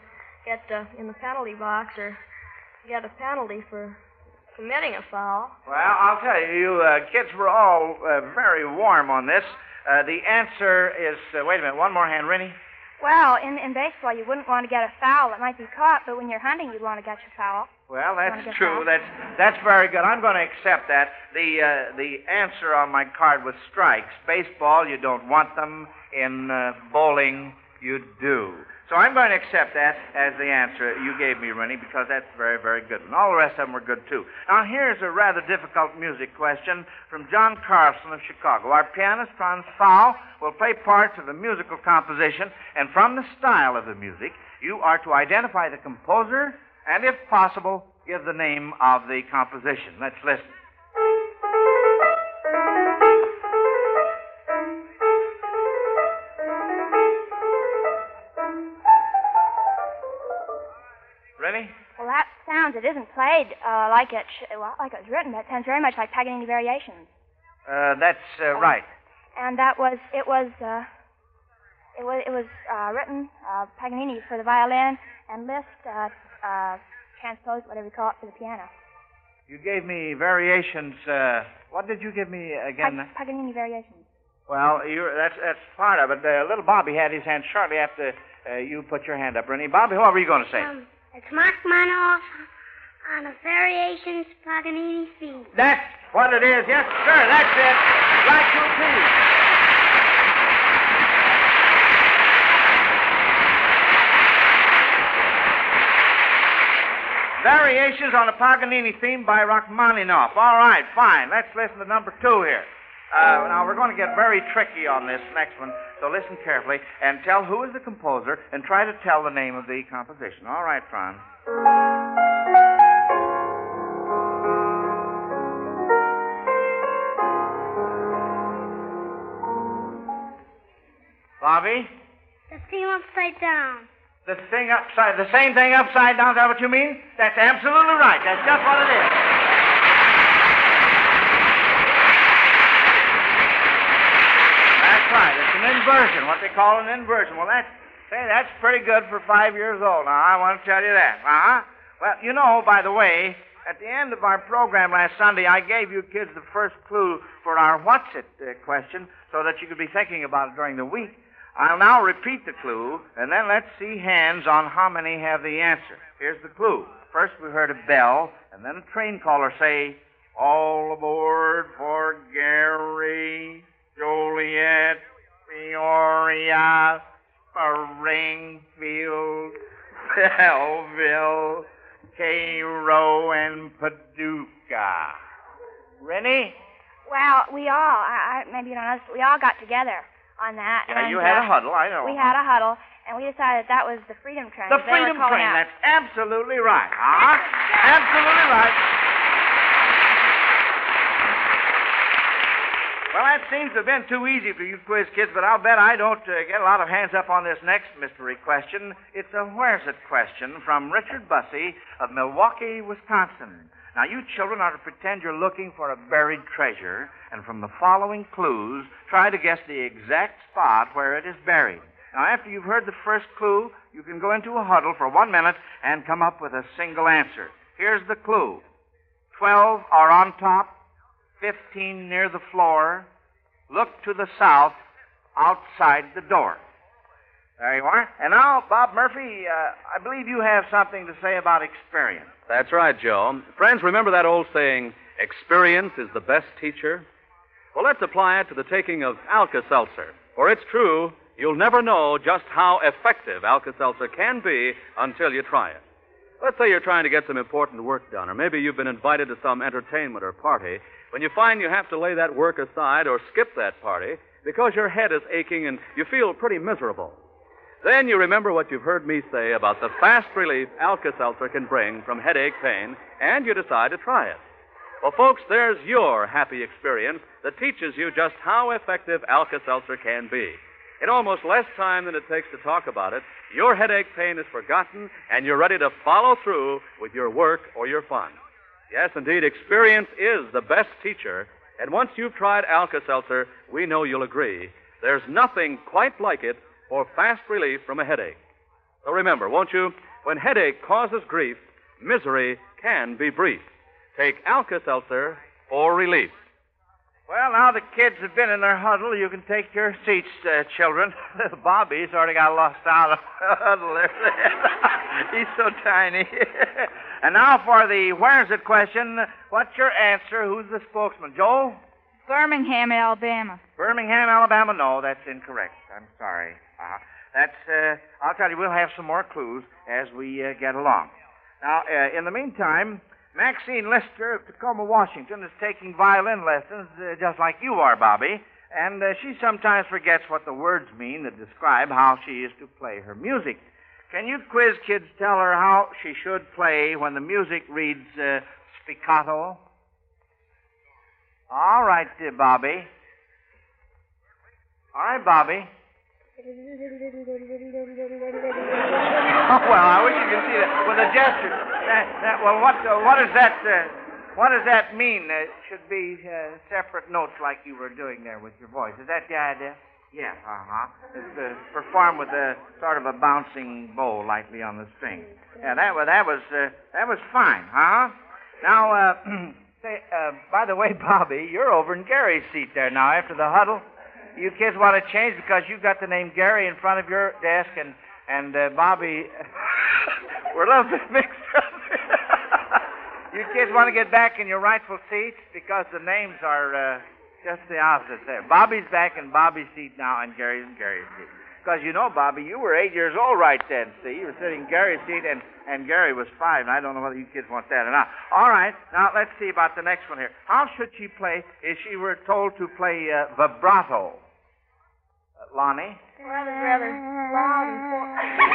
get 0.46 0.62
uh, 0.72 0.84
in 0.98 1.06
the 1.06 1.12
penalty 1.14 1.54
box 1.54 1.92
or 1.98 2.16
get 2.88 3.04
a 3.04 3.10
penalty 3.20 3.60
for 3.68 3.96
committing 4.56 4.94
a 4.94 5.04
foul. 5.10 5.50
Well, 5.66 5.76
I'll 5.76 6.20
tell 6.20 6.40
you, 6.40 6.58
you 6.58 6.82
uh, 6.82 7.00
kids 7.12 7.28
were 7.36 7.48
all 7.48 7.96
uh, 8.00 8.20
very 8.34 8.64
warm 8.64 9.10
on 9.10 9.26
this. 9.26 9.44
Uh, 9.88 10.02
the 10.02 10.18
answer 10.26 10.90
is 10.96 11.18
uh, 11.34 11.44
wait 11.44 11.60
a 11.60 11.62
minute, 11.62 11.76
one 11.76 11.92
more 11.92 12.06
hand, 12.06 12.28
Rennie. 12.28 12.52
Well, 13.02 13.36
in, 13.36 13.58
in 13.58 13.74
baseball, 13.74 14.16
you 14.16 14.24
wouldn't 14.26 14.48
want 14.48 14.64
to 14.64 14.68
get 14.68 14.82
a 14.82 14.92
foul 15.00 15.30
that 15.30 15.38
might 15.38 15.56
be 15.56 15.66
caught, 15.76 16.02
but 16.04 16.16
when 16.16 16.28
you're 16.28 16.40
hunting, 16.40 16.72
you'd 16.72 16.82
want 16.82 16.98
to 16.98 17.04
catch 17.04 17.20
a 17.22 17.36
foul. 17.36 17.68
Well, 17.88 18.16
that's 18.16 18.54
true. 18.56 18.84
that? 18.84 19.00
That's 19.00 19.38
that's 19.38 19.64
very 19.64 19.88
good. 19.88 20.04
I'm 20.04 20.20
going 20.20 20.34
to 20.34 20.44
accept 20.44 20.88
that. 20.88 21.08
The 21.32 21.62
uh, 21.62 21.96
the 21.96 22.18
answer 22.30 22.74
on 22.74 22.92
my 22.92 23.06
card 23.16 23.44
was 23.44 23.54
strikes. 23.70 24.12
Baseball, 24.26 24.86
you 24.86 24.98
don't 24.98 25.28
want 25.28 25.56
them. 25.56 25.88
In 26.12 26.50
uh, 26.50 26.72
bowling, 26.92 27.52
you 27.80 28.04
do. 28.20 28.54
So 28.88 28.96
I'm 28.96 29.12
going 29.12 29.28
to 29.28 29.36
accept 29.36 29.74
that 29.74 29.96
as 30.16 30.32
the 30.38 30.48
answer 30.48 30.96
you 31.04 31.12
gave 31.18 31.38
me, 31.40 31.48
Rennie, 31.48 31.76
because 31.76 32.06
that's 32.08 32.28
very, 32.38 32.56
very 32.60 32.80
good. 32.80 33.02
And 33.02 33.14
all 33.14 33.30
the 33.30 33.36
rest 33.36 33.60
of 33.60 33.68
them 33.68 33.74
were 33.74 33.84
good, 33.84 34.00
too. 34.08 34.24
Now, 34.48 34.64
here's 34.64 35.02
a 35.02 35.10
rather 35.10 35.42
difficult 35.44 35.92
music 36.00 36.34
question 36.34 36.86
from 37.10 37.28
John 37.30 37.60
Carlson 37.66 38.14
of 38.14 38.20
Chicago. 38.26 38.68
Our 38.68 38.84
pianist, 38.84 39.32
Franz 39.36 39.66
Faul, 39.76 40.14
will 40.40 40.52
play 40.52 40.72
parts 40.72 41.18
of 41.18 41.26
the 41.26 41.34
musical 41.34 41.76
composition, 41.76 42.48
and 42.76 42.88
from 42.88 43.16
the 43.16 43.24
style 43.38 43.76
of 43.76 43.84
the 43.84 43.94
music, 43.94 44.32
you 44.62 44.78
are 44.78 44.96
to 45.04 45.12
identify 45.12 45.68
the 45.68 45.76
composer 45.76 46.54
and, 46.88 47.04
if 47.04 47.14
possible, 47.28 47.84
give 48.06 48.24
the 48.24 48.32
name 48.32 48.72
of 48.80 49.02
the 49.08 49.20
composition. 49.30 49.94
Let's 50.00 50.16
listen. 50.24 50.44
Rennie? 61.40 61.70
Well, 61.98 62.08
that 62.08 62.26
sounds, 62.46 62.74
it 62.76 62.84
isn't 62.84 63.08
played 63.14 63.54
uh, 63.66 63.88
like 63.90 64.12
it 64.12 64.26
sh- 64.40 64.44
well, 64.58 64.74
like 64.78 64.92
it 64.92 65.00
was 65.02 65.10
written. 65.10 65.32
That 65.32 65.46
sounds 65.48 65.64
very 65.66 65.80
much 65.80 65.94
like 65.96 66.10
Paganini 66.12 66.46
Variations. 66.46 67.06
Uh, 67.68 67.94
that's 68.00 68.18
uh, 68.40 68.54
right. 68.54 68.82
And 69.38 69.58
that 69.58 69.78
was, 69.78 69.98
it 70.12 70.26
was, 70.26 70.50
uh, 70.64 70.84
it 71.98 72.04
was, 72.04 72.22
it 72.26 72.30
was 72.30 72.46
uh, 72.72 72.92
written, 72.92 73.28
uh, 73.50 73.66
Paganini 73.80 74.20
for 74.28 74.36
the 74.38 74.44
violin, 74.44 74.96
and 75.30 75.46
Liszt 75.46 75.66
uh, 75.86 76.08
uh, 76.46 76.78
transposed, 77.20 77.66
whatever 77.66 77.86
you 77.86 77.92
call 77.92 78.10
it, 78.10 78.16
for 78.20 78.26
the 78.26 78.32
piano. 78.32 78.64
You 79.48 79.58
gave 79.58 79.84
me 79.84 80.14
variations. 80.14 80.94
Uh, 81.08 81.42
what 81.70 81.88
did 81.88 82.00
you 82.02 82.12
give 82.12 82.30
me 82.30 82.52
again? 82.52 82.98
Pag- 83.16 83.28
Paganini 83.28 83.52
Variations. 83.52 84.04
Well, 84.48 84.86
you 84.86 85.08
that's 85.16 85.34
that's 85.44 85.58
part 85.76 86.00
of 86.00 86.10
it. 86.10 86.24
Uh, 86.24 86.48
little 86.48 86.64
Bobby 86.64 86.94
had 86.94 87.12
his 87.12 87.22
hand 87.22 87.44
shortly 87.52 87.76
after 87.76 88.14
uh, 88.50 88.56
you 88.56 88.82
put 88.82 89.06
your 89.06 89.16
hand 89.16 89.36
up, 89.36 89.48
Rennie. 89.48 89.66
Bobby, 89.66 89.96
what 89.96 90.12
were 90.12 90.18
you 90.18 90.26
going 90.26 90.44
to 90.44 90.50
say? 90.50 90.62
Um, 90.62 90.86
it's 91.14 91.26
Mark 91.32 91.54
Manoff 91.66 92.20
on 93.16 93.26
a 93.26 93.32
Variations 93.42 94.26
Paganini 94.44 95.08
theme. 95.20 95.44
That's 95.56 95.80
what 96.12 96.32
it 96.32 96.42
is. 96.42 96.64
Yes, 96.68 96.84
sir. 97.04 97.20
That's 97.28 97.56
it. 97.56 97.76
Right 98.28 98.48
to 98.52 99.24
P. 99.24 99.27
Variations 107.42 108.14
on 108.14 108.28
a 108.28 108.32
Paganini 108.32 108.98
theme 109.00 109.24
by 109.24 109.42
Rachmaninoff. 109.42 110.36
All 110.36 110.58
right, 110.58 110.84
fine. 110.94 111.30
Let's 111.30 111.48
listen 111.54 111.78
to 111.78 111.84
number 111.84 112.12
two 112.20 112.42
here. 112.42 112.64
Uh, 113.16 113.46
now, 113.48 113.64
we're 113.64 113.74
going 113.74 113.90
to 113.90 113.96
get 113.96 114.14
very 114.16 114.42
tricky 114.52 114.86
on 114.86 115.06
this 115.06 115.20
next 115.34 115.58
one, 115.58 115.72
so 116.00 116.10
listen 116.10 116.36
carefully 116.44 116.76
and 117.02 117.20
tell 117.24 117.44
who 117.44 117.62
is 117.62 117.72
the 117.72 117.80
composer 117.80 118.38
and 118.52 118.62
try 118.64 118.84
to 118.84 118.92
tell 119.02 119.22
the 119.22 119.30
name 119.30 119.54
of 119.54 119.66
the 119.66 119.82
composition. 119.88 120.46
All 120.46 120.64
right, 120.64 120.82
Franz. 120.90 121.16
Bobby? 131.40 131.88
The 132.50 132.58
theme 132.70 132.88
upside 132.88 133.40
down. 133.40 133.88
The 134.28 134.36
thing 134.52 134.68
upside, 134.68 135.16
the 135.16 135.24
same 135.32 135.54
thing 135.56 135.72
upside 135.72 136.20
down, 136.20 136.36
is 136.36 136.36
that 136.36 136.52
what 136.52 136.60
you 136.60 136.68
mean? 136.68 137.00
That's 137.16 137.38
absolutely 137.40 137.96
right. 137.96 138.20
That's 138.20 138.44
just 138.44 138.60
what 138.60 138.76
it 138.84 138.92
is. 138.92 139.08
That's 144.84 145.08
right. 145.16 145.32
It's 145.32 145.54
an 145.56 145.64
inversion, 145.80 146.28
what 146.28 146.44
they 146.44 146.52
call 146.52 146.76
an 146.76 146.92
inversion. 146.92 147.40
Well, 147.40 147.48
that's, 147.48 147.72
say, 148.12 148.20
that's 148.28 148.52
pretty 148.60 148.84
good 148.84 149.08
for 149.08 149.24
five 149.24 149.56
years 149.56 149.80
old 149.80 150.04
now. 150.04 150.20
I 150.20 150.36
want 150.36 150.60
to 150.60 150.64
tell 150.68 150.84
you 150.84 150.92
that. 150.92 151.24
Uh-huh. 151.24 151.64
Well, 152.04 152.16
you 152.20 152.34
know, 152.36 152.60
by 152.68 152.82
the 152.84 152.92
way, 152.92 153.34
at 153.64 153.80
the 153.80 153.88
end 153.88 154.12
of 154.12 154.24
our 154.24 154.44
program 154.44 154.92
last 154.92 155.16
Sunday, 155.16 155.46
I 155.46 155.64
gave 155.64 155.90
you 155.90 156.02
kids 156.02 156.28
the 156.34 156.44
first 156.52 156.76
clue 156.86 157.24
for 157.42 157.56
our 157.56 157.80
what's 157.80 158.12
it 158.14 158.28
uh, 158.44 158.52
question 158.62 159.08
so 159.32 159.42
that 159.42 159.62
you 159.62 159.68
could 159.68 159.80
be 159.80 159.88
thinking 159.88 160.22
about 160.22 160.52
it 160.52 160.54
during 160.54 160.76
the 160.76 160.84
week. 160.84 161.16
I'll 161.58 161.78
now 161.78 162.00
repeat 162.00 162.46
the 162.46 162.52
clue, 162.62 163.00
and 163.16 163.32
then 163.32 163.48
let's 163.48 163.66
see 163.80 163.98
hands 163.98 164.46
on 164.46 164.70
how 164.70 164.88
many 164.88 165.18
have 165.18 165.42
the 165.42 165.60
answer. 165.60 165.98
Here's 166.20 166.40
the 166.40 166.50
clue. 166.50 166.86
First, 167.12 167.32
we 167.42 167.48
heard 167.48 167.72
a 167.72 167.86
bell, 167.88 168.30
and 168.52 168.64
then 168.64 168.76
a 168.76 168.92
train 168.92 169.18
caller 169.18 169.52
say, 169.58 169.96
All 170.38 170.92
aboard 170.92 171.66
for 171.76 172.18
Gary, 172.32 173.64
Joliet, 173.96 174.98
Peoria, 175.50 177.02
Springfield, 177.50 179.52
Belleville, 180.16 181.64
Cairo, 182.16 183.32
and 183.32 183.76
Paducah. 183.80 185.12
Rennie? 186.00 186.54
Well, 187.10 187.42
we 187.52 187.68
all, 187.68 187.74
I, 187.74 188.44
I, 188.46 188.52
maybe 188.52 188.68
you 188.68 188.74
don't 188.76 188.84
know 188.84 188.94
this—we 188.94 189.22
all 189.22 189.40
got 189.40 189.58
together 189.58 190.04
on 190.38 190.56
that. 190.56 190.86
Yeah, 190.88 191.04
and, 191.04 191.10
you 191.10 191.18
had 191.18 191.38
uh, 191.38 191.42
a 191.42 191.46
huddle, 191.46 191.74
I 191.74 191.90
know. 191.90 192.06
We 192.06 192.14
had 192.14 192.38
a 192.38 192.44
huddle, 192.46 192.78
and 193.06 193.18
we 193.18 193.26
decided 193.26 193.66
that 193.68 193.84
was 193.84 193.98
the 194.06 194.14
Freedom 194.22 194.50
Train. 194.54 194.70
The 194.70 194.82
Freedom 194.86 195.18
Train. 195.18 195.44
out. 195.44 195.66
That's 195.66 195.76
absolutely 195.82 196.62
right. 196.62 196.90
Uh-huh. 196.90 197.36
Absolutely 197.82 198.46
right. 198.48 198.76
Well, 203.18 203.26
that 203.26 203.42
seems 203.50 203.74
to 203.74 203.82
have 203.82 203.90
been 203.90 204.06
too 204.06 204.30
easy 204.30 204.54
for 204.54 204.62
you 204.62 204.78
quiz 204.86 205.10
kids, 205.10 205.34
but 205.34 205.42
I'll 205.42 205.58
bet 205.58 205.74
I 205.74 205.96
don't 205.98 206.22
uh, 206.22 206.46
get 206.46 206.60
a 206.60 206.64
lot 206.64 206.78
of 206.78 206.86
hands 206.86 207.18
up 207.18 207.26
on 207.26 207.42
this 207.42 207.58
next 207.66 207.90
mystery 207.98 208.36
question. 208.46 208.94
It's 209.10 209.32
a 209.34 209.42
where's 209.58 209.82
it 209.90 209.98
question 210.06 210.62
from 210.62 210.92
Richard 210.92 211.26
Bussey 211.26 211.74
of 211.98 212.14
Milwaukee, 212.14 212.78
Wisconsin. 212.78 213.66
Now, 213.98 214.04
you 214.04 214.22
children 214.36 214.60
are 214.60 214.70
to 214.70 214.78
pretend 214.78 215.22
you're 215.22 215.36
looking 215.36 215.72
for 215.76 215.90
a 215.90 215.96
buried 215.96 216.42
treasure, 216.54 217.10
and 217.32 217.44
from 217.44 217.60
the 217.60 217.70
following 217.80 218.24
clues, 218.32 218.86
try 219.10 219.28
to 219.28 219.36
guess 219.36 219.58
the 219.66 219.80
exact 219.80 220.38
spot 220.52 220.94
where 220.94 221.18
it 221.18 221.26
is 221.26 221.34
buried. 221.44 221.80
Now, 222.14 222.24
after 222.24 222.48
you've 222.48 222.62
heard 222.62 222.86
the 222.86 222.94
first 223.04 223.26
clue, 223.36 223.72
you 223.92 224.04
can 224.04 224.20
go 224.20 224.30
into 224.30 224.52
a 224.52 224.62
huddle 224.62 224.94
for 224.96 225.08
one 225.08 225.32
minute 225.32 225.56
and 225.82 226.06
come 226.06 226.22
up 226.22 226.40
with 226.40 226.52
a 226.52 226.64
single 226.76 227.08
answer. 227.08 227.48
Here's 227.76 228.06
the 228.06 228.14
clue 228.14 228.60
12 229.36 229.80
are 229.90 230.10
on 230.12 230.32
top, 230.38 230.68
15 231.40 232.08
near 232.08 232.28
the 232.28 232.42
floor. 232.52 233.04
Look 233.68 233.88
to 234.04 234.14
the 234.14 234.28
south, 234.38 234.74
outside 235.36 236.04
the 236.14 236.20
door. 236.20 236.56
There 237.58 237.76
you 237.76 237.82
are. 237.82 238.08
And 238.22 238.30
now, 238.30 238.62
Bob 238.68 238.94
Murphy, 238.94 239.46
uh, 239.48 239.72
I 239.94 240.02
believe 240.02 240.28
you 240.28 240.40
have 240.40 240.64
something 240.70 241.06
to 241.06 241.14
say 241.20 241.38
about 241.38 241.60
experience. 241.62 242.30
That's 242.48 242.72
right, 242.72 242.98
Joe. 242.98 243.42
Friends, 243.56 243.82
remember 243.82 244.12
that 244.12 244.24
old 244.24 244.46
saying, 244.52 244.94
experience 245.18 245.92
is 245.98 246.08
the 246.14 246.20
best 246.20 246.46
teacher? 246.60 247.04
Well, 247.74 247.84
let's 247.84 248.00
apply 248.00 248.40
it 248.40 248.48
to 248.50 248.54
the 248.54 248.62
taking 248.62 249.02
of 249.02 249.16
Alka 249.28 249.62
Seltzer. 249.68 250.14
For 250.36 250.48
it's 250.48 250.62
true, 250.70 251.12
you'll 251.36 251.56
never 251.56 251.82
know 251.82 252.16
just 252.16 252.44
how 252.48 252.78
effective 252.82 253.42
Alka 253.42 253.74
Seltzer 253.76 254.06
can 254.06 254.40
be 254.40 254.72
until 254.96 255.32
you 255.32 255.42
try 255.42 255.70
it. 255.70 255.82
Let's 256.40 256.56
say 256.58 256.68
you're 256.68 256.78
trying 256.78 257.02
to 257.02 257.10
get 257.10 257.26
some 257.26 257.36
important 257.36 257.82
work 257.82 258.12
done, 258.12 258.28
or 258.28 258.34
maybe 258.34 258.60
you've 258.60 258.76
been 258.76 258.86
invited 258.86 259.26
to 259.28 259.36
some 259.42 259.62
entertainment 259.62 260.24
or 260.24 260.32
party 260.32 260.78
when 261.10 261.22
you 261.22 261.30
find 261.34 261.60
you 261.60 261.68
have 261.68 261.88
to 261.88 261.98
lay 261.98 262.14
that 262.14 262.36
work 262.36 262.60
aside 262.60 263.08
or 263.08 263.20
skip 263.32 263.48
that 263.56 263.80
party 263.82 264.14
because 264.44 264.74
your 264.76 264.88
head 264.88 265.10
is 265.10 265.22
aching 265.32 265.66
and 265.66 265.80
you 265.96 266.04
feel 266.04 266.32
pretty 266.32 266.58
miserable. 266.58 267.12
Then 267.84 268.08
you 268.08 268.16
remember 268.16 268.52
what 268.52 268.70
you've 268.70 268.82
heard 268.82 269.06
me 269.06 269.22
say 269.30 269.52
about 269.52 269.80
the 269.80 269.90
fast 270.00 270.28
relief 270.34 270.68
Alka 270.80 271.12
Seltzer 271.16 271.48
can 271.48 271.66
bring 271.66 272.02
from 272.02 272.20
headache 272.20 272.54
pain, 272.60 272.96
and 273.20 273.46
you 273.46 273.54
decide 273.54 273.92
to 273.92 273.96
try 273.96 274.28
it. 274.28 274.36
Well, 275.00 275.12
folks, 275.16 275.42
there's 275.48 275.78
your 275.86 276.26
happy 276.26 276.62
experience 276.64 277.20
that 277.44 277.56
teaches 277.58 277.94
you 277.96 278.10
just 278.10 278.34
how 278.42 278.70
effective 278.70 279.22
Alka 279.28 279.60
Seltzer 279.64 279.96
can 279.96 280.28
be. 280.28 280.54
In 281.00 281.08
almost 281.08 281.44
less 281.44 281.66
time 281.76 282.06
than 282.06 282.16
it 282.16 282.24
takes 282.28 282.48
to 282.50 282.56
talk 282.64 282.88
about 282.88 283.12
it, 283.12 283.22
your 283.54 283.76
headache 283.76 284.08
pain 284.16 284.40
is 284.40 284.46
forgotten 284.50 285.08
and 285.30 285.46
you're 285.46 285.56
ready 285.56 285.78
to 285.78 285.90
follow 286.04 286.36
through 286.42 286.80
with 287.00 287.14
your 287.14 287.30
work 287.30 287.60
or 287.76 287.86
your 287.86 288.02
fun. 288.02 288.32
Yes, 288.92 289.10
indeed, 289.14 289.44
experience 289.44 290.08
is 290.18 290.52
the 290.52 290.60
best 290.60 290.88
teacher. 291.00 291.46
And 291.80 291.92
once 291.92 292.10
you've 292.16 292.34
tried 292.34 292.64
Alka 292.64 293.00
Seltzer, 293.06 293.46
we 293.72 293.86
know 293.86 294.02
you'll 294.02 294.24
agree. 294.24 294.70
There's 295.00 295.22
nothing 295.28 295.78
quite 295.86 296.20
like 296.20 296.42
it 296.42 296.56
for 296.88 297.06
fast 297.16 297.42
relief 297.48 297.80
from 297.86 298.00
a 298.00 298.04
headache. 298.04 298.36
So 299.04 299.12
remember, 299.12 299.48
won't 299.48 299.72
you? 299.72 299.92
When 300.24 300.36
headache 300.36 300.82
causes 300.82 301.22
grief, 301.26 301.56
misery 302.02 302.58
can 302.80 303.16
be 303.16 303.30
brief. 303.30 303.60
Take 304.16 304.36
Alka 304.46 304.80
Seltzer 304.84 305.38
for 305.68 305.94
relief. 305.94 306.30
Well, 307.28 307.52
now 307.52 307.72
the 307.72 307.82
kids 307.94 308.16
have 308.22 308.34
been 308.34 308.48
in 308.48 308.62
their 308.62 308.76
huddle. 308.76 309.14
You 309.14 309.28
can 309.28 309.42
take 309.42 309.74
your 309.74 309.94
seats, 310.06 310.28
uh, 310.46 310.64
children. 310.76 311.12
Little 311.36 311.58
Bobby's 311.64 312.08
already 312.14 312.32
got 312.32 312.54
lost 312.56 312.78
out 312.86 313.12
of 313.12 313.18
the 313.18 313.54
huddle 313.54 313.92
there. 313.92 314.10
He's 315.38 315.46
so 315.56 315.68
tiny. 315.84 316.26
and 317.22 317.34
now 317.34 317.60
for 317.66 317.86
the 317.86 318.12
where's 318.12 318.50
it 318.50 318.64
question. 318.64 319.18
What's 319.50 319.76
your 319.76 319.92
answer? 319.92 320.46
Who's 320.46 320.64
the 320.70 320.80
spokesman? 320.88 321.34
Joel? 321.36 321.74
Birmingham, 322.26 322.92
Alabama. 322.92 323.60
Birmingham, 323.76 324.28
Alabama. 324.28 324.72
No, 324.72 325.00
that's 325.02 325.20
incorrect. 325.26 325.74
I'm 325.94 326.06
sorry. 326.18 326.54
Uh, 326.78 326.98
that's. 327.34 327.68
Uh, 327.68 327.96
I'll 328.22 328.34
tell 328.34 328.50
you, 328.50 328.56
we'll 328.56 328.70
have 328.70 328.90
some 328.96 329.06
more 329.06 329.24
clues 329.24 329.64
as 329.88 330.08
we 330.16 330.44
uh, 330.44 330.54
get 330.60 330.74
along. 330.74 331.10
Now, 331.62 331.82
uh, 331.90 332.16
in 332.16 332.24
the 332.24 332.30
meantime, 332.30 333.00
Maxine 333.36 333.90
Lister 333.90 334.34
of 334.34 334.46
Tacoma, 334.46 334.84
Washington, 334.84 335.42
is 335.42 335.50
taking 335.60 335.94
violin 335.94 336.44
lessons 336.44 336.88
uh, 336.98 337.14
just 337.20 337.38
like 337.38 337.56
you 337.62 337.74
are, 337.74 337.96
Bobby. 337.96 338.40
And 338.76 339.02
uh, 339.02 339.14
she 339.22 339.34
sometimes 339.40 339.86
forgets 339.88 340.24
what 340.28 340.44
the 340.44 340.52
words 340.52 340.88
mean 340.98 341.24
that 341.24 341.38
describe 341.38 341.88
how 341.88 342.18
she 342.26 342.42
is 342.42 342.52
to 342.60 342.66
play 342.66 343.00
her 343.00 343.14
music. 343.14 343.58
Can 344.10 344.26
you 344.26 344.38
quiz 344.50 344.76
kids 344.86 345.04
tell 345.18 345.36
her 345.36 345.52
how 345.52 345.88
she 346.02 346.14
should 346.22 346.42
play 346.54 346.96
when 346.96 347.14
the 347.14 347.20
music 347.20 347.62
reads 347.68 348.06
uh, 348.18 348.40
spiccato? 348.80 349.56
All 351.50 351.84
right, 351.84 352.08
Bobby. 352.36 352.84
All 354.94 355.02
right, 355.02 355.24
Bobby. 355.24 355.66
Oh, 359.50 359.58
well, 359.66 359.86
I 359.90 359.98
wish 360.06 360.14
you 360.14 360.28
could 360.30 360.44
see 360.46 360.54
that 360.62 360.70
with 360.86 360.98
a 361.02 361.10
gesture. 361.10 361.50
That, 361.50 362.06
that, 362.22 362.36
well, 362.44 362.62
what, 362.62 362.78
uh, 362.86 363.02
what 363.02 363.18
does 363.18 363.34
that, 363.34 363.58
uh, 363.66 363.90
what 364.38 364.50
does 364.54 364.62
that 364.64 364.94
mean? 364.94 365.26
It 365.30 365.50
should 365.68 365.82
be 365.90 366.14
uh, 366.22 366.54
separate 366.70 367.10
notes 367.10 367.32
like 367.42 367.58
you 367.66 367.74
were 367.76 367.88
doing 367.88 368.22
there 368.22 368.38
with 368.38 368.52
your 368.60 368.68
voice. 368.68 368.94
Is 369.02 369.08
that 369.08 369.26
the 369.28 369.34
idea? 369.34 369.74
Yes, 370.14 370.36
Uh 370.46 370.62
huh. 370.62 370.86
It's 371.18 371.38
uh, 371.38 371.54
performed 371.74 372.18
with 372.20 372.28
a 372.30 372.54
sort 372.80 372.96
of 372.98 373.04
a 373.06 373.12
bouncing 373.12 373.90
bow 373.96 374.20
lightly 374.26 374.62
on 374.62 374.78
the 374.78 374.86
string. 374.96 375.24
Yeah, 375.58 375.74
that 375.74 375.92
was 375.94 376.06
that 376.06 376.24
was 376.24 376.40
uh, 376.54 376.70
that 376.94 377.08
was 377.08 377.18
fine. 377.32 377.64
Huh? 377.68 378.08
Now, 378.62 378.92
uh, 378.94 379.14
say, 379.82 380.00
uh, 380.14 380.32
by 380.52 380.64
the 380.64 380.76
way, 380.76 380.92
Bobby, 381.00 381.48
you're 381.50 381.72
over 381.72 381.94
in 381.94 382.04
Gary's 382.04 382.44
seat 382.52 382.68
there 382.74 382.90
now 382.90 383.10
after 383.12 383.34
the 383.34 383.50
huddle. 383.50 383.82
You 384.38 384.52
kids 384.54 384.76
want 384.78 384.94
to 384.94 385.02
change 385.10 385.34
because 385.34 385.64
you've 385.68 385.82
got 385.82 386.00
the 386.00 386.06
name 386.06 386.30
Gary 386.34 386.68
in 386.68 386.76
front 386.76 387.00
of 387.00 387.10
your 387.10 387.34
desk, 387.42 387.70
and 387.76 387.92
and 388.30 388.54
uh, 388.54 388.70
Bobby, 388.76 389.26
we're 390.54 390.62
a 390.62 390.70
little 390.70 390.90
bit 390.90 391.02
mixed 391.10 391.42
up. 391.56 391.64
you 393.34 393.42
kids 393.52 393.72
want 393.74 393.88
to 393.88 393.92
get 393.92 394.12
back 394.12 394.38
in 394.38 394.46
your 394.46 394.60
rightful 394.60 394.98
seats 395.10 395.42
because 395.52 395.86
the 395.92 395.98
names 395.98 396.36
are 396.42 396.70
uh, 396.70 397.00
just 397.42 397.58
the 397.68 397.78
opposite 397.78 398.20
there. 398.26 398.46
Bobby's 398.46 398.86
back 398.92 399.18
in 399.18 399.32
Bobby's 399.32 399.66
seat 399.74 399.92
now, 399.98 400.22
and 400.22 400.36
Gary's 400.36 400.62
in 400.62 400.78
Gary's 400.78 401.08
seat. 401.18 401.26
Because 401.64 401.80
you 401.82 401.92
know, 401.92 402.08
Bobby, 402.08 402.44
you 402.44 402.60
were 402.60 402.76
eight 402.76 402.94
years 402.94 403.16
old 403.18 403.40
right 403.40 403.60
then. 403.68 403.90
See, 404.04 404.22
you 404.22 404.26
were 404.26 404.36
sitting 404.38 404.62
in 404.62 404.70
Gary's 404.70 405.00
seat, 405.08 405.26
and 405.26 405.42
and 405.66 405.88
Gary 405.88 406.12
was 406.12 406.28
five. 406.38 406.62
And 406.62 406.70
I 406.70 406.78
don't 406.78 406.94
know 406.94 407.02
whether 407.02 407.18
you 407.18 407.26
kids 407.34 407.48
want 407.50 407.68
that 407.70 407.88
or 407.88 407.90
not. 407.90 408.06
All 408.30 408.50
right, 408.50 408.74
now 408.92 409.10
let's 409.16 409.34
see 409.40 409.48
about 409.48 409.74
the 409.74 409.82
next 409.82 410.08
one 410.08 410.18
here. 410.18 410.30
How 410.46 410.70
should 410.76 410.90
she 410.96 411.08
play 411.08 411.42
if 411.64 411.76
she 411.82 411.96
were 411.96 412.20
told 412.24 412.56
to 412.58 412.68
play 412.78 413.10
uh, 413.10 413.34
vibrato? 413.34 414.14
Lonnie. 415.54 415.96
Rather, 416.18 416.50
rather 416.50 416.90
loud 417.32 417.68
and 417.68 417.78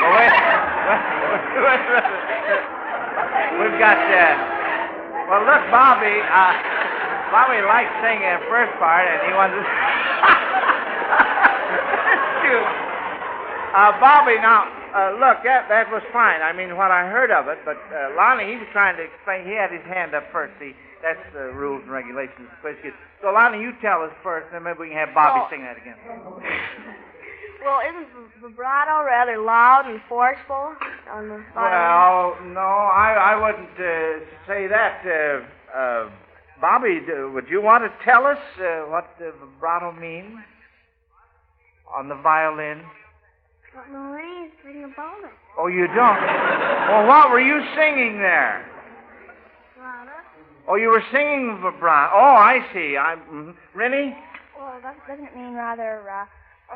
Oh, 0.04 0.12
wait, 0.14 0.30
wait, 0.30 1.32
wait, 1.32 1.44
wait, 1.64 1.82
wait. 1.90 2.04
We've 3.62 3.78
got, 3.80 3.98
uh, 3.98 4.36
well, 5.30 5.44
look, 5.48 5.64
Bobby, 5.72 6.20
uh, 6.22 6.54
Bobby 7.32 7.62
likes 7.64 7.90
singing 8.04 8.28
the 8.28 8.44
first 8.50 8.74
part, 8.78 9.08
and 9.08 9.22
he 9.26 9.34
wants 9.34 9.56
to. 9.56 9.64
Uh, 13.74 13.90
Bobby, 13.98 14.38
now, 14.38 14.70
uh, 14.94 15.18
look, 15.18 15.42
that, 15.42 15.66
that 15.66 15.90
was 15.90 16.06
fine. 16.14 16.46
I 16.46 16.54
mean, 16.54 16.78
what 16.78 16.94
I 16.94 17.10
heard 17.10 17.34
of 17.34 17.50
it, 17.50 17.58
but 17.66 17.82
uh, 17.90 18.14
Lonnie, 18.14 18.46
he 18.46 18.62
was 18.62 18.70
trying 18.70 18.94
to 18.98 19.02
explain. 19.02 19.50
He 19.50 19.58
had 19.58 19.74
his 19.74 19.82
hand 19.90 20.14
up 20.14 20.30
first. 20.30 20.54
See, 20.62 20.78
that's 21.04 21.20
the 21.34 21.52
rules 21.54 21.84
and 21.84 21.92
regulations 21.92 22.48
of 22.50 22.60
quiz 22.62 22.76
kids. 22.82 22.96
So, 23.22 23.30
Lonnie, 23.32 23.60
you 23.62 23.74
tell 23.82 24.02
us 24.02 24.12
first, 24.24 24.48
and 24.48 24.56
then 24.56 24.64
maybe 24.64 24.80
we 24.80 24.88
can 24.90 24.98
have 24.98 25.14
Bobby 25.14 25.42
Oh. 25.44 25.48
sing 25.52 25.62
that 25.64 25.78
again. 25.78 25.96
Well, 27.64 27.80
isn't 27.80 28.08
vibrato 28.42 29.06
rather 29.06 29.38
loud 29.38 29.86
and 29.88 30.02
forceful 30.10 30.76
on 31.10 31.30
the 31.30 31.42
violin? 31.56 31.56
Well, 31.56 32.54
no, 32.54 32.60
I, 32.60 33.14
I 33.14 33.36
wouldn't 33.42 33.80
uh, 33.80 34.26
say 34.46 34.68
that. 34.68 35.00
Uh, 35.08 35.78
uh, 35.78 36.10
Bobby, 36.60 37.00
would 37.34 37.48
you 37.48 37.62
want 37.62 37.86
to 37.86 37.92
tell 38.04 38.26
us 38.26 38.38
uh, 38.60 38.82
what 38.92 39.16
the 39.18 39.32
vibrato 39.40 39.94
means 39.94 40.40
on 41.96 42.10
the 42.10 42.16
violin? 42.16 42.82
Don't 43.74 43.94
know 43.94 44.14
anything 44.14 44.84
about 44.84 45.24
it. 45.24 45.32
Oh, 45.58 45.68
you 45.68 45.88
don't? 45.88 45.98
well, 45.98 47.08
what 47.08 47.30
were 47.32 47.40
you 47.40 47.64
singing 47.78 48.18
there? 48.20 48.66
Louder. 50.68 50.72
Oh, 50.72 50.76
you 50.76 50.90
were 50.90 51.04
singing 51.12 51.60
vibrato. 51.62 52.14
Oh, 52.16 52.36
I 52.36 52.66
see. 52.74 52.98
I'm 52.98 53.20
mm 53.32 53.56
Rennie. 53.74 54.16
Well, 54.58 54.80
does, 54.82 54.96
doesn't 55.08 55.26
it 55.26 55.36
mean 55.36 55.54
rather, 55.54 56.10
uh, 56.10 56.26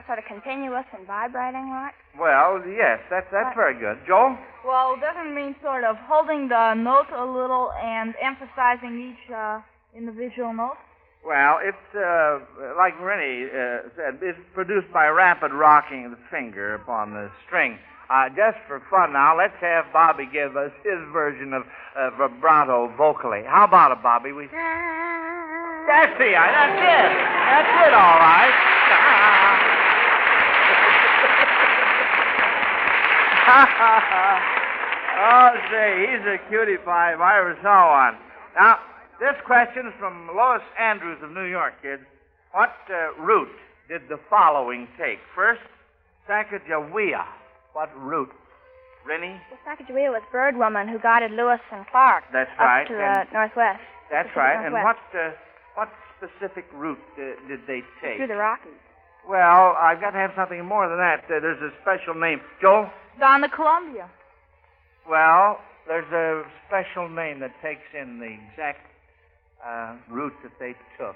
sort 0.05 0.19
of 0.19 0.25
continuous 0.25 0.85
and 0.95 1.07
vibrating 1.07 1.69
like? 1.69 1.93
Well, 2.19 2.61
yes, 2.67 2.99
that's 3.09 3.27
that's 3.31 3.55
very 3.55 3.79
good. 3.79 3.97
Joel. 4.05 4.37
Well, 4.65 4.97
doesn't 4.99 5.33
mean 5.33 5.55
sort 5.61 5.83
of 5.83 5.95
holding 5.97 6.49
the 6.49 6.73
note 6.73 7.07
a 7.15 7.25
little 7.25 7.71
and 7.81 8.13
emphasizing 8.21 9.13
each 9.13 9.31
uh, 9.31 9.61
individual 9.95 10.53
note. 10.53 10.77
Well, 11.25 11.59
it's 11.61 11.95
uh, 11.95 12.39
like 12.77 12.99
Rennie 13.01 13.47
uh, 13.49 13.89
said. 13.95 14.19
It's 14.21 14.39
produced 14.53 14.91
by 14.93 15.07
rapid 15.07 15.51
rocking 15.51 16.05
of 16.05 16.11
the 16.11 16.17
finger 16.31 16.75
upon 16.75 17.13
the 17.13 17.29
string. 17.45 17.77
Uh, 18.09 18.29
just 18.29 18.57
for 18.67 18.81
fun 18.89 19.11
now, 19.11 19.37
let's 19.37 19.55
have 19.59 19.85
Bobby 19.91 20.29
give 20.31 20.55
us 20.55 20.71
his 20.83 20.99
version 21.11 21.51
of 21.51 21.63
uh, 21.97 22.09
vibrato 22.11 22.87
vocally. 22.95 23.43
How 23.45 23.65
about 23.65 23.91
it, 23.91 24.01
Bobby? 24.01 24.31
We... 24.31 24.47
That's 24.47 26.15
the 26.15 26.31
That's 26.31 26.79
it. 26.79 27.11
That's 27.51 27.87
it. 27.87 27.93
All 27.93 28.19
right. 28.19 28.53
oh, 35.19 35.51
say, 35.71 36.07
he's 36.07 36.23
a 36.27 36.37
cutie 36.49 36.77
pie 36.83 37.13
if 37.13 37.19
I 37.19 37.39
ever 37.39 37.57
saw 37.61 38.07
one. 38.07 38.17
Now, 38.55 38.79
this 39.19 39.35
question 39.45 39.87
is 39.87 39.93
from 39.99 40.29
Lois 40.35 40.61
Andrews 40.79 41.19
of 41.23 41.31
New 41.31 41.45
York, 41.45 41.73
kids. 41.81 42.03
What 42.51 42.75
uh, 42.89 43.13
route 43.21 43.47
did 43.89 44.07
the 44.09 44.19
following 44.29 44.87
take? 44.97 45.19
First, 45.35 45.61
Sacagawea. 46.27 47.25
What 47.77 47.93
route? 47.95 48.33
Rennie? 49.05 49.39
The 49.53 49.57
Sacagawea 49.69 50.09
was 50.09 50.23
Bird 50.31 50.57
Woman 50.57 50.87
who 50.87 50.97
guided 50.97 51.29
Lewis 51.29 51.59
and 51.71 51.85
Clark 51.91 52.23
That's 52.33 52.49
up 52.53 52.65
right, 52.65 52.87
to 52.87 52.93
the 52.93 53.03
and- 53.21 53.29
northwest. 53.31 53.81
That's 54.09 54.35
right. 54.35 54.65
And 54.65 54.73
what 54.73 54.97
uh, 55.13 55.29
what 55.75 55.89
specific 56.17 56.65
route 56.73 56.97
uh, 57.19 57.37
did 57.47 57.59
they 57.67 57.81
take? 58.01 58.17
Through 58.17 58.33
the 58.33 58.35
Rockies. 58.35 58.73
Well, 59.29 59.77
I've 59.79 60.01
got 60.01 60.11
to 60.11 60.17
have 60.17 60.31
something 60.35 60.65
more 60.65 60.89
than 60.89 60.97
that. 60.97 61.25
Uh, 61.25 61.39
there's 61.39 61.61
a 61.61 61.69
special 61.83 62.15
name. 62.15 62.41
Joel? 62.59 62.89
Down 63.19 63.41
the 63.41 63.49
Columbia. 63.49 64.09
Well, 65.07 65.59
there's 65.87 66.11
a 66.11 66.49
special 66.67 67.07
name 67.07 67.39
that 67.41 67.51
takes 67.61 67.85
in 67.93 68.17
the 68.17 68.37
exact 68.49 68.87
uh, 69.63 69.97
route 70.09 70.33
that 70.41 70.53
they 70.59 70.73
took. 70.97 71.15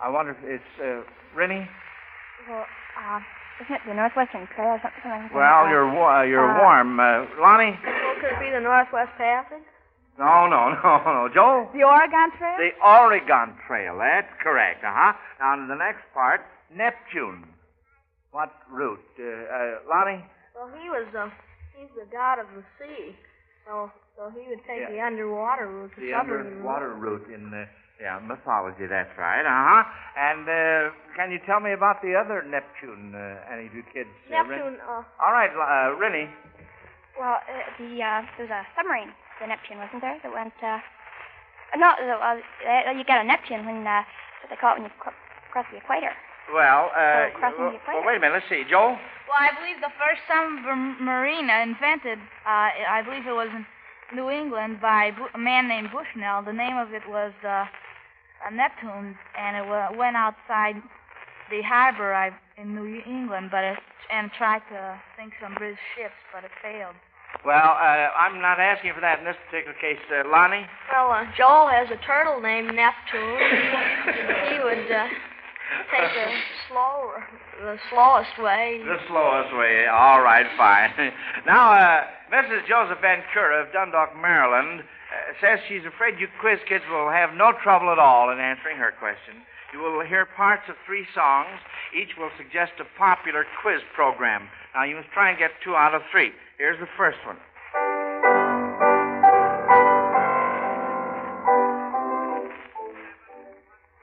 I 0.00 0.08
wonder 0.08 0.32
if 0.32 0.38
it's 0.42 0.80
uh, 0.82 1.02
Rennie. 1.36 1.68
Well, 2.48 2.64
uh, 2.98 3.20
isn't 3.60 3.74
it 3.74 3.80
the 3.86 3.94
Northwestern 3.94 4.46
Trail 4.54 4.76
or 4.76 4.80
something 4.82 5.10
like 5.10 5.28
that? 5.28 5.34
Well, 5.36 5.68
you're 5.68 5.88
wa- 5.92 6.20
uh, 6.20 6.22
you're 6.22 6.50
Uh, 6.50 6.58
warm, 6.62 7.00
uh, 7.00 7.26
Lonnie. 7.40 7.78
Well, 7.84 8.14
Could 8.20 8.32
it 8.32 8.40
be 8.40 8.50
the 8.50 8.60
Northwest 8.60 9.12
Passage? 9.18 9.62
No, 10.18 10.46
no, 10.46 10.70
no, 10.82 10.92
no. 11.04 11.28
Joe? 11.32 11.68
The 11.72 11.84
Oregon 11.84 12.30
Trail? 12.38 12.56
The 12.58 12.72
Oregon 12.84 13.56
Trail. 13.66 13.98
That's 13.98 14.32
correct. 14.42 14.84
Uh 14.84 14.92
huh. 14.92 15.12
Now, 15.40 15.56
to 15.56 15.66
the 15.68 15.74
next 15.76 16.02
part 16.14 16.40
Neptune. 16.74 17.44
What 18.30 18.50
route? 18.70 19.00
Uh, 19.18 19.24
uh, 19.24 19.78
Lonnie? 19.88 20.24
Well, 20.54 20.68
he 20.80 20.88
was 20.88 21.06
the 21.12 21.30
he's 21.76 21.88
the 21.96 22.06
god 22.12 22.38
of 22.38 22.46
the 22.56 22.62
sea, 22.78 23.16
so 23.66 23.90
so 24.16 24.30
he 24.30 24.48
would 24.48 24.60
take 24.68 24.80
Yeah. 24.80 24.90
the 24.90 25.00
underwater 25.00 25.66
route, 25.66 25.92
the, 25.96 26.02
The 26.02 26.12
submarine 26.12 26.46
underwater 26.46 26.92
route 26.94 27.28
in 27.32 27.50
the 27.50 27.64
yeah 28.00 28.18
mythology. 28.20 28.86
That's 28.86 29.12
right. 29.18 29.44
Uh 29.44 29.64
huh. 29.68 29.82
And 30.16 30.48
uh, 30.48 30.52
can 31.22 31.30
you 31.30 31.38
tell 31.46 31.60
me 31.60 31.72
about 31.72 32.02
the 32.02 32.14
other 32.18 32.42
Neptune? 32.42 33.14
Uh, 33.14 33.38
any 33.52 33.66
of 33.66 33.74
you 33.74 33.82
kids? 33.94 34.10
uh, 34.26 34.34
Ren- 34.42 34.48
Neptune. 34.50 34.76
Uh, 34.82 35.02
All 35.22 35.30
right, 35.32 35.50
uh, 35.54 35.94
Rennie. 35.96 36.28
Well, 37.18 37.38
uh, 37.38 37.52
the 37.78 38.02
uh, 38.02 38.22
there 38.36 38.46
was 38.46 38.50
a 38.50 38.66
submarine, 38.74 39.12
the 39.40 39.46
Neptune, 39.46 39.78
wasn't 39.78 40.02
there? 40.02 40.18
That 40.22 40.32
went. 40.32 40.54
Uh, 40.62 40.78
no, 41.78 41.88
uh, 41.94 42.36
uh, 42.88 42.90
you 42.92 43.04
got 43.04 43.22
a 43.22 43.26
Neptune 43.26 43.64
when 43.64 43.86
uh, 43.86 44.02
what 44.42 44.50
they 44.50 44.56
call 44.56 44.74
it 44.74 44.82
when 44.82 44.90
you 44.90 44.94
cro- 44.98 45.14
cross 45.52 45.66
the 45.70 45.78
equator. 45.78 46.10
Well, 46.52 46.90
uh, 46.90 47.30
Oh, 47.30 47.38
crossing 47.38 47.60
well, 47.62 47.70
the 47.70 47.76
equator. 47.78 47.98
well, 48.00 48.06
wait 48.08 48.16
a 48.16 48.20
minute. 48.20 48.34
Let's 48.42 48.48
see, 48.50 48.64
Joe. 48.68 48.98
Well, 49.30 49.38
I 49.38 49.54
believe 49.54 49.78
the 49.80 49.92
first 49.96 50.20
submarine 50.26 51.48
invented, 51.48 52.18
uh, 52.44 52.68
I 52.90 53.00
believe 53.06 53.24
it 53.26 53.32
was 53.32 53.48
in 53.54 53.64
New 54.16 54.28
England 54.28 54.80
by 54.82 55.12
a 55.34 55.38
man 55.38 55.68
named 55.68 55.88
Bushnell. 55.92 56.42
The 56.42 56.52
name 56.52 56.76
of 56.76 56.92
it 56.92 57.06
was 57.08 57.32
uh, 57.46 57.64
a 58.44 58.50
Neptune, 58.52 59.16
and 59.38 59.56
it 59.56 59.96
went 59.96 60.16
outside 60.16 60.76
the 61.52 61.60
harbor 61.60 62.14
I, 62.16 62.32
in 62.56 62.74
New 62.74 63.04
England, 63.04 63.52
but 63.52 63.62
it, 63.62 63.78
and 64.10 64.32
tried 64.32 64.64
to 64.72 64.98
sink 65.20 65.34
some 65.36 65.54
British 65.54 65.78
ships, 65.94 66.16
but 66.32 66.44
it 66.44 66.50
failed. 66.64 66.96
Well, 67.44 67.76
uh, 67.76 68.08
I'm 68.16 68.40
not 68.40 68.60
asking 68.60 68.92
for 68.94 69.00
that 69.00 69.20
in 69.20 69.24
this 69.24 69.36
particular 69.48 69.76
case, 69.76 70.00
uh, 70.08 70.28
Lonnie. 70.28 70.64
well, 70.92 71.12
uh, 71.12 71.24
Joel 71.36 71.68
has 71.68 71.88
a 71.92 72.00
turtle 72.04 72.40
named 72.40 72.72
Neptune. 72.72 73.36
he 74.48 74.56
would 74.64 74.88
uh, 74.88 75.08
take 75.92 76.08
the 76.12 76.28
slower, 76.68 77.24
the 77.60 77.76
slowest 77.92 78.36
way. 78.40 78.80
The 78.84 79.00
slowest 79.08 79.52
way. 79.56 79.86
All 79.92 80.20
right, 80.20 80.46
fine. 80.56 80.92
now, 81.46 81.72
uh, 81.72 82.04
Mrs. 82.32 82.64
Joseph 82.68 83.00
Ventura 83.00 83.64
of 83.64 83.72
Dundalk, 83.72 84.16
Maryland, 84.16 84.84
uh, 85.12 85.32
says 85.40 85.60
she's 85.68 85.84
afraid 85.84 86.18
you 86.18 86.26
quiz 86.40 86.58
kids 86.68 86.84
will 86.90 87.10
have 87.10 87.34
no 87.36 87.52
trouble 87.62 87.90
at 87.92 87.98
all 87.98 88.30
in 88.32 88.38
answering 88.40 88.78
her 88.78 88.92
question. 88.98 89.44
You 89.72 89.80
will 89.80 90.04
hear 90.04 90.26
parts 90.26 90.64
of 90.68 90.76
three 90.86 91.06
songs. 91.14 91.60
Each 91.96 92.16
will 92.16 92.30
suggest 92.36 92.72
a 92.80 92.84
popular 92.98 93.44
quiz 93.60 93.80
program. 93.94 94.48
Now, 94.74 94.84
you 94.84 94.96
must 94.96 95.08
try 95.12 95.30
and 95.30 95.38
get 95.38 95.50
two 95.64 95.74
out 95.74 95.94
of 95.94 96.02
three. 96.10 96.32
Here's 96.58 96.80
the 96.80 96.88
first 96.96 97.18
one. 97.26 97.36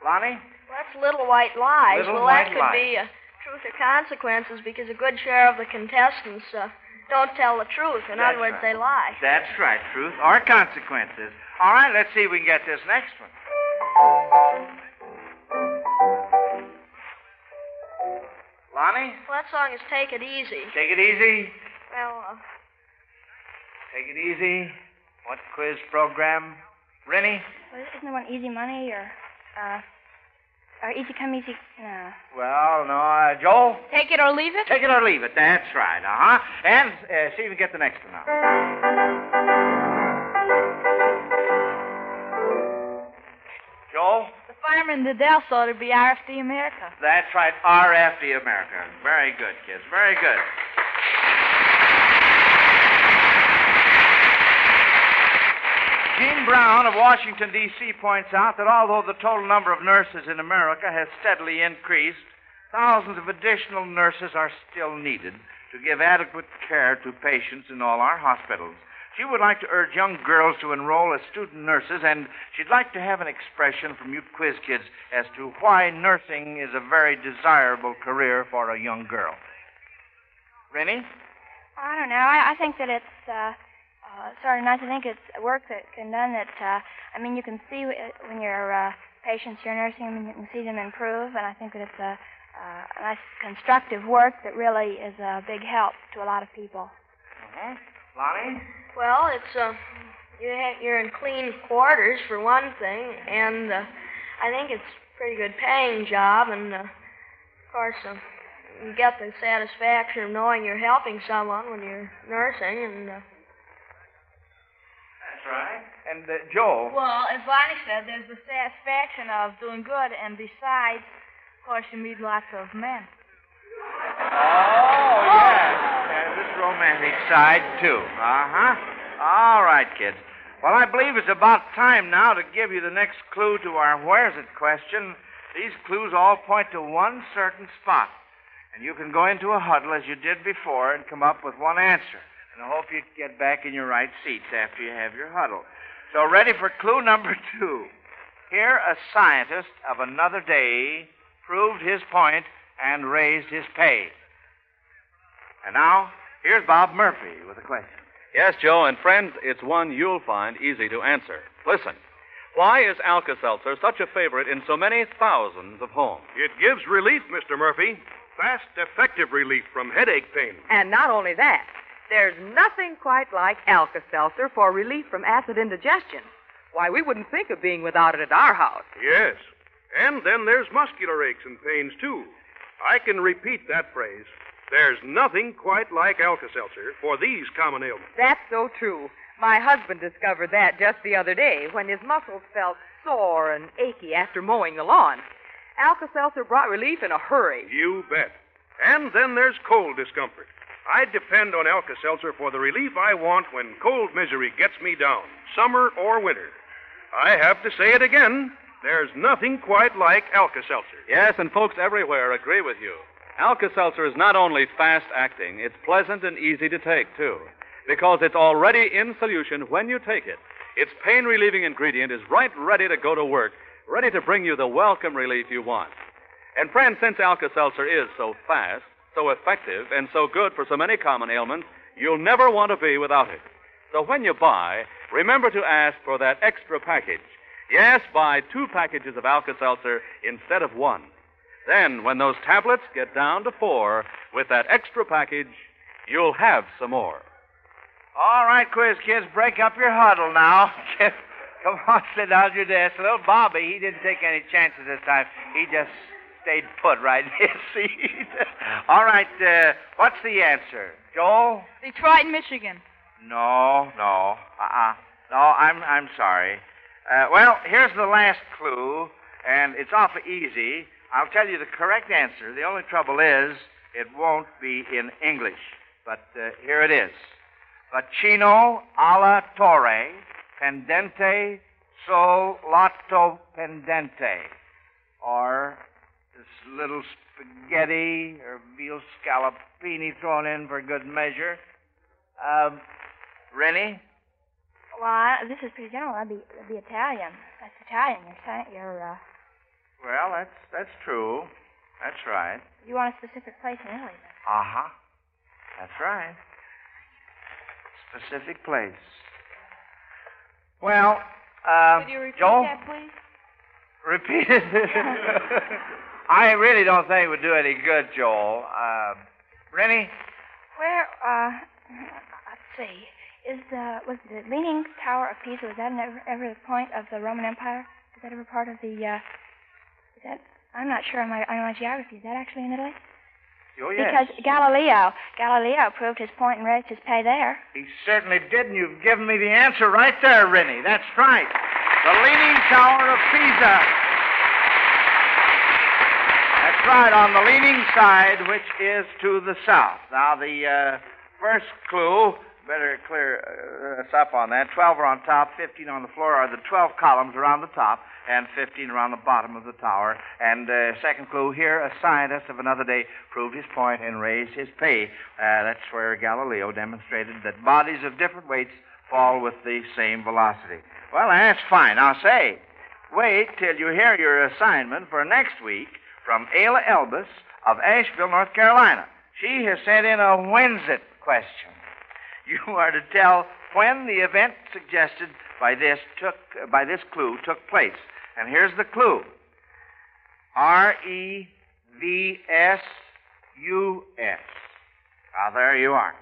Lonnie? 0.04 0.38
That's 0.70 0.94
Little 1.02 1.28
White 1.28 1.54
Lies. 1.60 2.00
Little 2.00 2.16
well, 2.16 2.24
White 2.24 2.50
that 2.50 2.54
could 2.54 2.60
Lies. 2.60 2.74
be 2.74 2.98
uh, 2.98 3.06
truth 3.46 3.62
or 3.62 3.76
consequences 3.78 4.60
because 4.66 4.90
a 4.90 4.98
good 4.98 5.20
share 5.24 5.50
of 5.50 5.58
the 5.58 5.66
contestants 5.70 6.46
uh, 6.58 6.70
don't 7.10 7.34
tell 7.36 7.58
the 7.58 7.66
truth. 7.76 8.04
In 8.12 8.18
That's 8.18 8.34
other 8.36 8.40
words, 8.40 8.58
right. 8.62 8.74
they 8.74 8.78
lie. 8.78 9.12
That's 9.22 9.50
right, 9.60 9.80
truth 9.94 10.14
or 10.24 10.40
consequences. 10.42 11.32
All 11.62 11.74
right, 11.74 11.92
let's 11.94 12.10
see 12.14 12.22
if 12.22 12.32
we 12.32 12.40
can 12.40 12.48
get 12.48 12.62
this 12.66 12.80
next 12.88 13.12
one. 13.20 13.30
Lonnie, 18.76 19.12
Well, 19.28 19.42
that 19.42 19.50
song 19.52 19.74
is 19.74 19.82
Take 19.90 20.14
It 20.14 20.22
Easy. 20.24 20.64
take 20.76 20.92
it 20.92 21.00
easy. 21.00 21.50
Well, 21.92 22.24
uh, 22.30 22.36
Take 23.94 24.06
it 24.16 24.18
easy. 24.20 24.72
What 25.28 25.40
quiz 25.56 25.78
program? 25.90 26.56
Rennie? 27.08 27.42
Well, 27.74 27.82
Isn't 27.82 28.04
there 28.04 28.14
one 28.14 28.28
Easy 28.30 28.50
Money 28.50 28.92
or 28.92 29.12
uh, 29.60 29.82
or 30.84 30.92
Easy 30.92 31.14
Come 31.18 31.36
Easy? 31.36 31.56
No. 31.80 32.10
Well, 32.38 32.86
no. 32.88 32.98
Uh, 32.98 33.36
Joel? 33.42 33.78
Take 33.92 34.12
it 34.12 34.20
or 34.20 34.32
leave 34.32 34.56
it? 34.56 34.68
Take 34.68 34.84
it 34.84 34.90
or 34.90 35.02
leave 35.04 35.24
it. 35.24 35.32
That's 35.36 35.68
right. 35.76 36.00
Uh 36.04 36.08
huh. 36.08 36.40
And 36.64 36.90
uh, 36.92 37.36
see 37.36 37.44
if 37.44 37.50
we 37.50 37.56
can 37.56 37.58
get 37.58 37.72
the 37.72 37.78
next 37.80 38.00
one 38.04 38.14
now. 38.14 39.30
Joel? 43.92 44.28
The 44.48 44.54
fireman 44.62 45.04
the 45.04 45.14
Del 45.14 45.42
ought 45.52 45.66
to 45.66 45.74
be 45.74 45.88
RFD 45.90 46.40
America. 46.40 46.94
That's 47.02 47.28
right, 47.34 47.54
RFD 47.66 48.40
America. 48.40 48.86
Very 49.04 49.32
good, 49.34 49.56
kids. 49.66 49.82
Very 49.90 50.16
good. 50.16 50.40
Gene 56.20 56.44
Brown 56.44 56.86
of 56.86 56.96
Washington, 56.96 57.50
D.C. 57.54 57.94
points 58.02 58.34
out 58.34 58.58
that 58.58 58.68
although 58.68 59.08
the 59.08 59.16
total 59.22 59.48
number 59.48 59.72
of 59.72 59.82
nurses 59.82 60.28
in 60.30 60.42
America 60.42 60.92
has 60.92 61.08
steadily 61.22 61.62
increased, 61.62 62.28
thousands 62.74 63.18
of 63.18 63.30
additional 63.30 63.86
nurses 63.86 64.32
are 64.36 64.52
still 64.70 64.98
needed 64.98 65.32
to 65.72 65.80
give 65.80 66.02
adequate 66.02 66.44
care 66.68 66.98
to 66.98 67.14
patients 67.24 67.68
in 67.70 67.82
all 67.82 68.02
our 68.02 68.18
hospitals. 68.18 68.76
She 69.16 69.24
would 69.24 69.40
like 69.40 69.62
to 69.62 69.72
urge 69.72 69.96
young 69.96 70.18
girls 70.26 70.58
to 70.60 70.74
enroll 70.74 71.14
as 71.14 71.22
student 71.32 71.64
nurses, 71.64 72.02
and 72.04 72.28
she'd 72.52 72.70
like 72.70 72.92
to 72.92 73.00
have 73.00 73.22
an 73.22 73.32
expression 73.32 73.96
from 73.96 74.14
you 74.14 74.22
quiz 74.36 74.56
kids 74.68 74.84
as 75.16 75.26
to 75.38 75.54
why 75.62 75.90
nursing 75.90 76.60
is 76.60 76.76
a 76.76 76.84
very 76.84 77.16
desirable 77.16 77.96
career 78.04 78.46
for 78.52 78.70
a 78.70 78.82
young 78.82 79.06
girl. 79.06 79.36
Rennie? 80.76 81.00
I 81.78 81.96
don't 81.96 82.10
know. 82.10 82.16
I, 82.16 82.52
I 82.52 82.56
think 82.56 82.78
that 82.78 82.90
it's 82.90 83.30
uh, 83.32 83.54
uh, 84.10 84.30
sort 84.42 84.60
of 84.60 84.66
nice. 84.66 84.80
I 84.82 84.88
think 84.88 85.06
it's 85.06 85.26
work 85.42 85.64
that 85.70 85.84
can 85.96 86.12
done 86.12 86.34
that. 86.34 86.50
Uh, 86.60 86.80
I 87.16 87.22
mean, 87.22 87.36
you 87.36 87.44
can 87.44 87.60
see 87.70 87.86
when 87.86 88.42
your 88.42 88.74
uh, 88.74 88.92
patients 89.24 89.62
you're 89.64 89.76
nursing 89.76 90.06
them, 90.06 90.18
and 90.18 90.28
you 90.28 90.34
can 90.34 90.50
see 90.54 90.64
them 90.64 90.78
improve. 90.78 91.36
And 91.36 91.46
I 91.46 91.54
think 91.54 91.74
that 91.74 91.82
it's 91.84 92.00
a, 92.00 92.18
uh, 92.18 93.00
a 93.00 93.02
nice 93.02 93.24
constructive 93.42 94.06
work 94.06 94.34
that 94.44 94.56
really 94.56 94.98
is 94.98 95.14
a 95.20 95.44
big 95.48 95.62
help 95.62 95.94
to 96.14 96.24
a 96.24 96.26
lot 96.26 96.44
of 96.44 96.50
people. 96.56 96.90
Uh-huh. 96.90 97.76
Lonnie? 98.18 98.62
well, 98.98 99.30
it's 99.32 99.56
uh, 99.56 99.74
you 100.42 100.50
ha- 100.50 100.80
you're 100.82 101.00
in 101.00 101.12
clean 101.20 101.54
quarters 101.68 102.20
for 102.28 102.40
one 102.40 102.74
thing, 102.80 103.14
and 103.30 103.72
uh, 103.72 103.84
I 104.44 104.52
think 104.52 104.72
it's 104.72 104.82
a 104.82 105.18
pretty 105.18 105.38
good 105.38 105.54
paying 105.64 106.06
job, 106.06 106.50
and 106.50 106.74
uh, 106.74 106.78
of 106.80 107.68
course, 107.72 107.96
uh, 108.08 108.16
you 108.86 108.96
get 108.96 109.14
the 109.20 109.32
satisfaction 109.40 110.24
of 110.24 110.32
knowing 110.32 110.66
you're 110.66 110.78
helping 110.78 111.22
someone 111.28 111.70
when 111.72 111.82
you're 111.82 112.12
nursing, 112.30 112.86
and. 112.86 113.10
Uh, 113.10 113.14
That's 113.14 113.24
right. 113.32 113.39
And 116.10 116.24
uh, 116.26 116.42
Joel? 116.54 116.92
Well, 116.96 117.30
as 117.30 117.42
Lonnie 117.46 117.78
said, 117.86 118.10
there's 118.10 118.26
the 118.26 118.40
satisfaction 118.50 119.30
of 119.30 119.54
doing 119.62 119.84
good, 119.84 120.12
and 120.18 120.38
besides, 120.38 121.06
of 121.06 121.62
course, 121.66 121.86
you 121.94 122.00
meet 122.02 122.20
lots 122.20 122.50
of 122.58 122.66
men. 122.74 123.06
Oh, 124.20 125.22
yes. 125.30 125.78
There's 126.10 126.36
this 126.42 126.52
romantic 126.58 127.14
side, 127.30 127.62
too. 127.82 128.02
Uh 128.18 128.46
huh. 128.50 128.76
All 129.22 129.64
right, 129.64 129.88
kids. 129.98 130.18
Well, 130.64 130.74
I 130.74 130.86
believe 130.86 131.16
it's 131.16 131.32
about 131.32 131.62
time 131.76 132.10
now 132.10 132.34
to 132.34 132.44
give 132.54 132.72
you 132.72 132.82
the 132.82 132.90
next 132.90 133.18
clue 133.32 133.58
to 133.64 133.80
our 133.80 133.96
where's 134.04 134.36
it 134.36 134.48
question. 134.58 135.16
These 135.56 135.72
clues 135.88 136.14
all 136.16 136.36
point 136.36 136.68
to 136.74 136.82
one 136.82 137.24
certain 137.34 137.68
spot. 137.82 138.10
And 138.76 138.84
you 138.84 138.94
can 138.94 139.12
go 139.12 139.26
into 139.26 139.52
a 139.52 139.60
huddle 139.60 139.94
as 139.94 140.04
you 140.08 140.16
did 140.16 140.44
before 140.44 140.94
and 140.94 141.08
come 141.08 141.24
up 141.24 141.44
with 141.44 141.56
one 141.58 141.80
answer. 141.80 142.20
And 142.56 142.64
I 142.64 142.70
hope 142.70 142.86
you 142.92 143.02
get 143.16 143.40
back 143.40 143.66
in 143.66 143.74
your 143.74 143.88
right 143.88 144.10
seats 144.26 144.52
after 144.54 144.84
you 144.84 144.92
have 144.92 145.16
your 145.16 145.30
huddle. 145.32 145.64
So, 146.14 146.30
ready 146.30 146.54
for 146.54 146.72
clue 146.82 147.02
number 147.02 147.38
two. 147.60 147.86
Here, 148.50 148.78
a 148.78 148.96
scientist 149.14 149.70
of 149.90 150.00
another 150.00 150.42
day 150.42 151.08
proved 151.46 151.84
his 151.84 152.02
point 152.12 152.46
and 152.84 153.06
raised 153.06 153.50
his 153.50 153.66
pay. 153.76 154.08
And 155.66 155.76
now, 155.76 156.10
here's 156.42 156.66
Bob 156.66 156.96
Murphy 156.96 157.46
with 157.48 157.58
a 157.58 157.62
question. 157.62 157.90
Yes, 158.34 158.56
Joe, 158.62 158.86
and 158.86 158.98
friends, 158.98 159.34
it's 159.44 159.62
one 159.62 159.92
you'll 159.92 160.22
find 160.26 160.58
easy 160.58 160.90
to 160.90 161.02
answer. 161.02 161.42
Listen. 161.68 161.94
Why 162.56 162.82
is 162.82 162.98
Alka 163.06 163.36
Seltzer 163.40 163.78
such 163.80 164.00
a 164.00 164.08
favorite 164.08 164.48
in 164.48 164.64
so 164.66 164.76
many 164.76 165.06
thousands 165.20 165.82
of 165.82 165.92
homes? 165.92 166.26
It 166.36 166.52
gives 166.60 166.88
relief, 166.90 167.22
Mr. 167.32 167.58
Murphy. 167.58 168.00
Fast, 168.36 168.66
effective 168.76 169.32
relief 169.32 169.64
from 169.72 169.92
headache 169.92 170.34
pain. 170.34 170.56
And 170.70 170.90
not 170.90 171.10
only 171.10 171.34
that, 171.36 171.66
there's 172.10 172.36
nothing 172.54 172.96
quite 173.02 173.32
like 173.34 173.58
Alka-Seltzer 173.68 174.50
for 174.54 174.72
relief 174.72 175.06
from 175.10 175.24
acid 175.26 175.58
indigestion. 175.58 176.22
Why, 176.74 176.90
we 176.90 177.02
wouldn't 177.02 177.30
think 177.32 177.50
of 177.50 177.62
being 177.62 177.82
without 177.82 178.16
it 178.16 178.22
at 178.22 178.32
our 178.32 178.54
house. 178.54 178.84
Yes. 179.02 179.36
And 179.98 180.22
then 180.24 180.46
there's 180.46 180.68
muscular 180.72 181.24
aches 181.24 181.44
and 181.46 181.58
pains, 181.62 181.94
too. 182.00 182.26
I 182.88 183.00
can 183.00 183.20
repeat 183.20 183.68
that 183.68 183.94
phrase. 183.94 184.26
There's 184.72 185.00
nothing 185.04 185.54
quite 185.54 185.92
like 185.92 186.20
Alka-Seltzer 186.20 186.94
for 187.02 187.18
these 187.18 187.46
common 187.58 187.84
ailments. 187.84 188.14
That's 188.18 188.40
so 188.50 188.70
true. 188.78 189.10
My 189.42 189.60
husband 189.60 190.00
discovered 190.00 190.52
that 190.52 190.78
just 190.78 191.00
the 191.04 191.16
other 191.16 191.34
day 191.34 191.68
when 191.72 191.90
his 191.90 192.00
muscles 192.06 192.42
felt 192.54 192.78
sore 193.04 193.52
and 193.52 193.70
achy 193.80 194.14
after 194.14 194.42
mowing 194.42 194.76
the 194.76 194.84
lawn. 194.84 195.20
Alka-Seltzer 195.80 196.44
brought 196.44 196.70
relief 196.70 197.02
in 197.02 197.12
a 197.12 197.18
hurry. 197.18 197.66
You 197.72 198.04
bet. 198.10 198.32
And 198.86 199.12
then 199.14 199.36
there's 199.36 199.56
cold 199.68 199.98
discomfort. 199.98 200.48
I 200.92 201.06
depend 201.06 201.54
on 201.54 201.68
Alka 201.68 201.94
Seltzer 202.02 202.34
for 202.34 202.50
the 202.50 202.60
relief 202.60 202.94
I 202.98 203.14
want 203.14 203.54
when 203.54 203.76
cold 203.82 204.10
misery 204.16 204.52
gets 204.58 204.74
me 204.82 204.96
down, 204.96 205.22
summer 205.56 205.92
or 206.00 206.20
winter. 206.20 206.50
I 207.16 207.38
have 207.38 207.62
to 207.64 207.70
say 207.78 207.94
it 207.94 208.02
again. 208.02 208.52
There's 208.82 209.10
nothing 209.16 209.60
quite 209.60 209.98
like 209.98 210.24
Alka 210.34 210.62
Seltzer. 210.68 210.98
Yes, 211.08 211.36
and 211.38 211.52
folks 211.52 211.76
everywhere 211.80 212.32
agree 212.32 212.62
with 212.62 212.78
you. 212.82 212.96
Alka 213.38 213.70
Seltzer 213.76 214.06
is 214.06 214.16
not 214.16 214.36
only 214.36 214.66
fast 214.78 215.06
acting, 215.16 215.60
it's 215.60 215.76
pleasant 215.86 216.24
and 216.24 216.40
easy 216.40 216.70
to 216.70 216.80
take, 216.80 217.16
too. 217.16 217.38
Because 217.88 218.20
it's 218.22 218.36
already 218.36 218.90
in 218.94 219.16
solution 219.20 219.62
when 219.70 219.90
you 219.90 220.00
take 220.00 220.26
it. 220.26 220.40
Its 220.76 220.92
pain 221.06 221.26
relieving 221.26 221.64
ingredient 221.64 222.12
is 222.12 222.22
right 222.32 222.52
ready 222.58 222.88
to 222.88 222.98
go 222.98 223.14
to 223.14 223.24
work, 223.24 223.52
ready 223.88 224.10
to 224.10 224.22
bring 224.22 224.44
you 224.44 224.56
the 224.56 224.68
welcome 224.68 225.16
relief 225.16 225.48
you 225.52 225.62
want. 225.62 225.90
And, 226.58 226.72
friends, 226.72 226.98
since 227.00 227.20
Alka 227.20 227.50
Seltzer 227.54 227.86
is 227.86 228.08
so 228.18 228.34
fast, 228.48 228.84
so 229.16 229.30
effective, 229.30 229.88
and 229.94 230.08
so 230.14 230.28
good 230.28 230.54
for 230.54 230.66
so 230.68 230.78
many 230.78 230.98
common 230.98 231.30
ailments, 231.30 231.68
you'll 231.98 232.18
never 232.18 232.50
want 232.50 232.72
to 232.72 232.78
be 232.78 232.98
without 232.98 233.30
it. 233.30 233.42
So 233.92 234.04
when 234.04 234.24
you 234.24 234.34
buy, 234.34 234.84
remember 235.12 235.50
to 235.50 235.64
ask 235.64 235.98
for 236.06 236.18
that 236.20 236.38
extra 236.42 236.80
package. 236.80 237.20
Yes, 237.72 238.02
buy 238.14 238.42
two 238.42 238.68
packages 238.68 239.16
of 239.18 239.26
Alka 239.26 239.54
Seltzer 239.60 240.02
instead 240.28 240.62
of 240.62 240.76
one. 240.76 241.04
Then, 241.68 242.04
when 242.04 242.18
those 242.18 242.36
tablets 242.46 242.84
get 242.96 243.14
down 243.14 243.44
to 243.44 243.52
four, 243.52 244.06
with 244.34 244.48
that 244.50 244.66
extra 244.70 245.06
package, 245.06 245.54
you'll 246.08 246.34
have 246.34 246.66
some 246.80 246.92
more. 246.92 247.22
All 248.18 248.46
right, 248.46 248.70
quiz 248.72 248.98
kids, 249.06 249.26
break 249.34 249.60
up 249.60 249.78
your 249.78 249.92
huddle 249.92 250.34
now. 250.34 250.72
Come 251.64 251.80
on, 251.88 252.02
sit 252.16 252.30
down 252.30 252.52
at 252.52 252.56
your 252.56 252.66
desk. 252.66 252.98
Little 252.98 253.20
Bobby, 253.26 253.72
he 253.74 253.80
didn't 253.80 254.02
take 254.02 254.24
any 254.24 254.44
chances 254.52 254.86
this 254.88 255.00
time. 255.06 255.26
He 255.54 255.66
just 255.72 255.92
stayed 256.42 256.64
put 256.82 257.00
right 257.02 257.26
in 257.40 257.48
see? 257.74 257.90
All 258.88 259.04
right, 259.04 259.28
uh, 259.46 259.74
what's 259.98 260.18
the 260.24 260.42
answer? 260.42 260.92
Joel? 261.14 261.64
Detroit, 261.84 262.28
Michigan. 262.28 262.82
No, 263.26 263.92
no. 263.98 264.36
Uh-uh. 264.62 264.94
No, 265.32 265.38
I'm 265.38 265.84
I'm 265.84 266.10
sorry. 266.18 266.58
Uh, 267.12 267.28
well, 267.32 267.58
here's 267.66 267.92
the 267.96 268.06
last 268.06 268.40
clue, 268.58 269.10
and 269.48 269.76
it's 269.76 269.92
awfully 269.94 270.24
easy. 270.28 270.86
I'll 271.14 271.30
tell 271.32 271.48
you 271.48 271.58
the 271.58 271.66
correct 271.66 272.12
answer. 272.12 272.54
The 272.54 272.64
only 272.64 272.84
trouble 272.84 273.20
is 273.20 273.58
it 273.96 274.08
won't 274.18 274.48
be 274.62 274.84
in 274.92 275.12
English. 275.24 275.60
But 276.06 276.26
uh, 276.36 276.50
here 276.64 276.82
it 276.82 276.92
is. 276.92 277.12
Bacino 277.94 278.84
alla 278.98 279.44
torre, 279.58 280.12
pendente 280.62 281.60
sol 282.08 282.60
lato 282.72 283.40
pendente. 283.58 284.42
Or 285.26 285.78
this 286.40 286.48
little 286.80 287.04
spaghetti 287.36 288.40
or 288.48 288.62
veal 288.78 289.02
scallopini 289.20 290.12
thrown 290.22 290.46
in 290.48 290.68
for 290.68 290.82
good 290.82 291.06
measure. 291.06 291.58
Um, 292.40 292.80
Rennie? 293.56 294.00
Well, 295.00 295.10
I, 295.10 295.38
this 295.48 295.58
is 295.64 295.72
pretty 295.76 295.92
general. 295.92 296.14
That'd 296.14 296.30
be, 296.30 296.40
that'd 296.56 296.68
be 296.70 296.76
Italian. 296.80 297.32
That's 297.60 297.76
Italian. 297.88 298.20
You're, 298.24 298.66
you're, 298.72 299.12
uh, 299.12 299.16
Well, 300.04 300.32
that's 300.32 300.56
that's 300.72 300.90
true. 301.04 301.44
That's 302.04 302.20
right. 302.28 302.62
you 302.88 302.96
want 302.96 303.14
a 303.14 303.18
specific 303.20 303.60
place 303.62 303.78
in 303.84 303.92
Italy. 303.96 304.16
then. 304.16 304.32
Uh 304.48 304.64
huh. 304.64 304.90
That's 305.80 305.92
right. 306.00 306.36
Specific 308.16 308.64
place. 308.64 308.96
Well, 310.82 311.20
uh, 311.68 312.00
Could 312.04 312.12
you 312.14 312.20
repeat 312.20 312.40
Joel, 312.40 312.64
that, 312.64 312.86
please? 312.88 313.12
repeat 314.08 314.48
it. 314.50 314.64
I 316.30 316.52
really 316.54 316.84
don't 316.84 317.08
think 317.08 317.26
it 317.26 317.28
would 317.28 317.42
do 317.42 317.54
any 317.56 317.74
good, 317.74 318.10
Joel. 318.16 318.64
Uh, 318.70 319.14
Rennie, 319.74 320.08
Where, 320.78 321.08
uh, 321.26 321.52
let's 321.90 322.68
see. 322.78 323.08
Is 323.50 323.60
the, 323.72 324.00
was 324.08 324.18
the 324.30 324.44
Leaning 324.50 324.84
Tower 325.04 325.30
of 325.32 325.38
Pisa, 325.44 325.66
was 325.66 325.76
that 325.78 325.92
ever, 325.92 326.22
ever 326.28 326.50
the 326.50 326.60
point 326.68 326.90
of 326.96 327.06
the 327.12 327.20
Roman 327.20 327.46
Empire? 327.46 327.86
Is 328.16 328.22
that 328.22 328.32
ever 328.32 328.44
part 328.44 328.68
of 328.68 328.76
the, 328.82 328.94
uh, 329.06 329.16
is 330.18 330.22
that, 330.24 330.42
I'm 330.76 330.88
not 330.88 331.02
sure 331.10 331.22
on 331.22 331.30
my, 331.30 331.44
on 331.50 331.58
my 331.58 331.74
geography. 331.74 332.18
Is 332.18 332.24
that 332.24 332.36
actually 332.36 332.66
in 332.66 332.74
Italy? 332.74 332.94
oh 333.82 333.90
yes, 333.90 334.14
Because 334.14 334.44
Galileo, 334.44 335.14
Galileo 335.38 335.90
proved 335.98 336.20
his 336.20 336.30
point 336.38 336.60
and 336.60 336.68
raised 336.68 336.88
his 336.88 337.00
pay 337.08 337.24
there. 337.24 337.58
he 337.74 337.86
certainly 338.06 338.38
did, 338.52 338.68
and 338.68 338.76
you've 338.76 339.02
given 339.02 339.26
me 339.26 339.38
the 339.38 339.50
answer 339.50 339.90
right 339.90 340.16
there, 340.22 340.46
Rennie. 340.46 340.82
That's 340.84 341.08
right. 341.18 341.48
The 342.06 342.14
Leaning 342.22 342.58
Tower 342.70 343.10
of 343.10 343.20
Pisa. 343.34 343.82
That's 346.80 346.88
right, 346.88 347.12
on 347.12 347.34
the 347.34 347.42
leaning 347.42 347.84
side, 347.94 348.48
which 348.48 348.64
is 348.80 349.06
to 349.22 349.42
the 349.42 349.56
south. 349.66 350.00
Now, 350.14 350.38
the 350.40 350.66
uh, 350.66 351.00
first 351.38 351.66
clue, 351.90 352.34
better 352.68 352.98
clear 353.06 353.44
uh, 353.44 354.02
us 354.02 354.08
up 354.16 354.34
on 354.34 354.50
that. 354.52 354.70
Twelve 354.74 354.98
are 354.98 355.06
on 355.06 355.22
top, 355.24 355.52
fifteen 355.58 355.90
on 355.90 356.04
the 356.04 356.08
floor 356.08 356.36
are 356.36 356.50
the 356.50 356.62
twelve 356.70 356.92
columns 356.98 357.36
around 357.36 357.60
the 357.60 357.68
top, 357.76 358.00
and 358.30 358.48
fifteen 358.56 358.90
around 358.90 359.12
the 359.12 359.20
bottom 359.26 359.58
of 359.58 359.66
the 359.66 359.74
tower. 359.74 360.18
And 360.40 360.70
uh, 360.70 360.94
second 361.02 361.30
clue 361.30 361.52
here, 361.52 361.82
a 361.82 361.92
scientist 362.02 362.46
of 362.50 362.60
another 362.60 362.86
day 362.86 363.04
proved 363.30 363.58
his 363.58 363.66
point 363.76 364.02
and 364.02 364.22
raised 364.22 364.54
his 364.54 364.70
pay. 364.80 365.12
Uh, 365.38 365.64
that's 365.64 365.84
where 365.92 366.16
Galileo 366.16 366.72
demonstrated 366.72 367.36
that 367.44 367.66
bodies 367.66 368.06
of 368.06 368.18
different 368.18 368.48
weights 368.48 368.72
fall 369.10 369.42
with 369.42 369.56
the 369.66 369.82
same 369.98 370.24
velocity. 370.24 370.80
Well, 371.14 371.28
that's 371.28 371.60
fine. 371.70 371.98
Now, 371.98 372.16
say, 372.24 372.58
wait 373.14 373.50
till 373.60 373.76
you 373.76 373.88
hear 373.88 374.16
your 374.18 374.46
assignment 374.46 375.10
for 375.10 375.26
next 375.26 375.62
week 375.62 375.90
from 376.30 376.46
Ayla 376.56 376.88
Elbis 376.88 377.26
of 377.66 377.80
Asheville, 377.80 378.30
North 378.30 378.54
Carolina. 378.54 379.04
She 379.42 379.64
has 379.64 379.80
sent 379.84 380.06
in 380.06 380.20
a 380.20 380.38
when's 380.38 380.88
it 380.88 381.02
question. 381.22 381.72
You 382.48 382.74
are 382.74 382.92
to 382.92 383.02
tell 383.12 383.46
when 383.74 384.06
the 384.06 384.24
event 384.24 384.54
suggested 384.72 385.30
by 385.60 385.74
this 385.74 386.00
took 386.20 386.36
by 386.72 386.86
this 386.86 387.02
clue 387.12 387.38
took 387.46 387.60
place. 387.68 387.98
And 388.40 388.50
here's 388.50 388.76
the 388.78 388.84
clue. 388.84 389.22
R 390.56 390.94
E 391.08 391.48
V 392.00 392.40
S 392.48 392.82
U 393.64 394.04
S. 394.20 394.40
Now 395.34 395.52
there 395.54 395.78
you 395.78 395.94
are. 395.94 396.14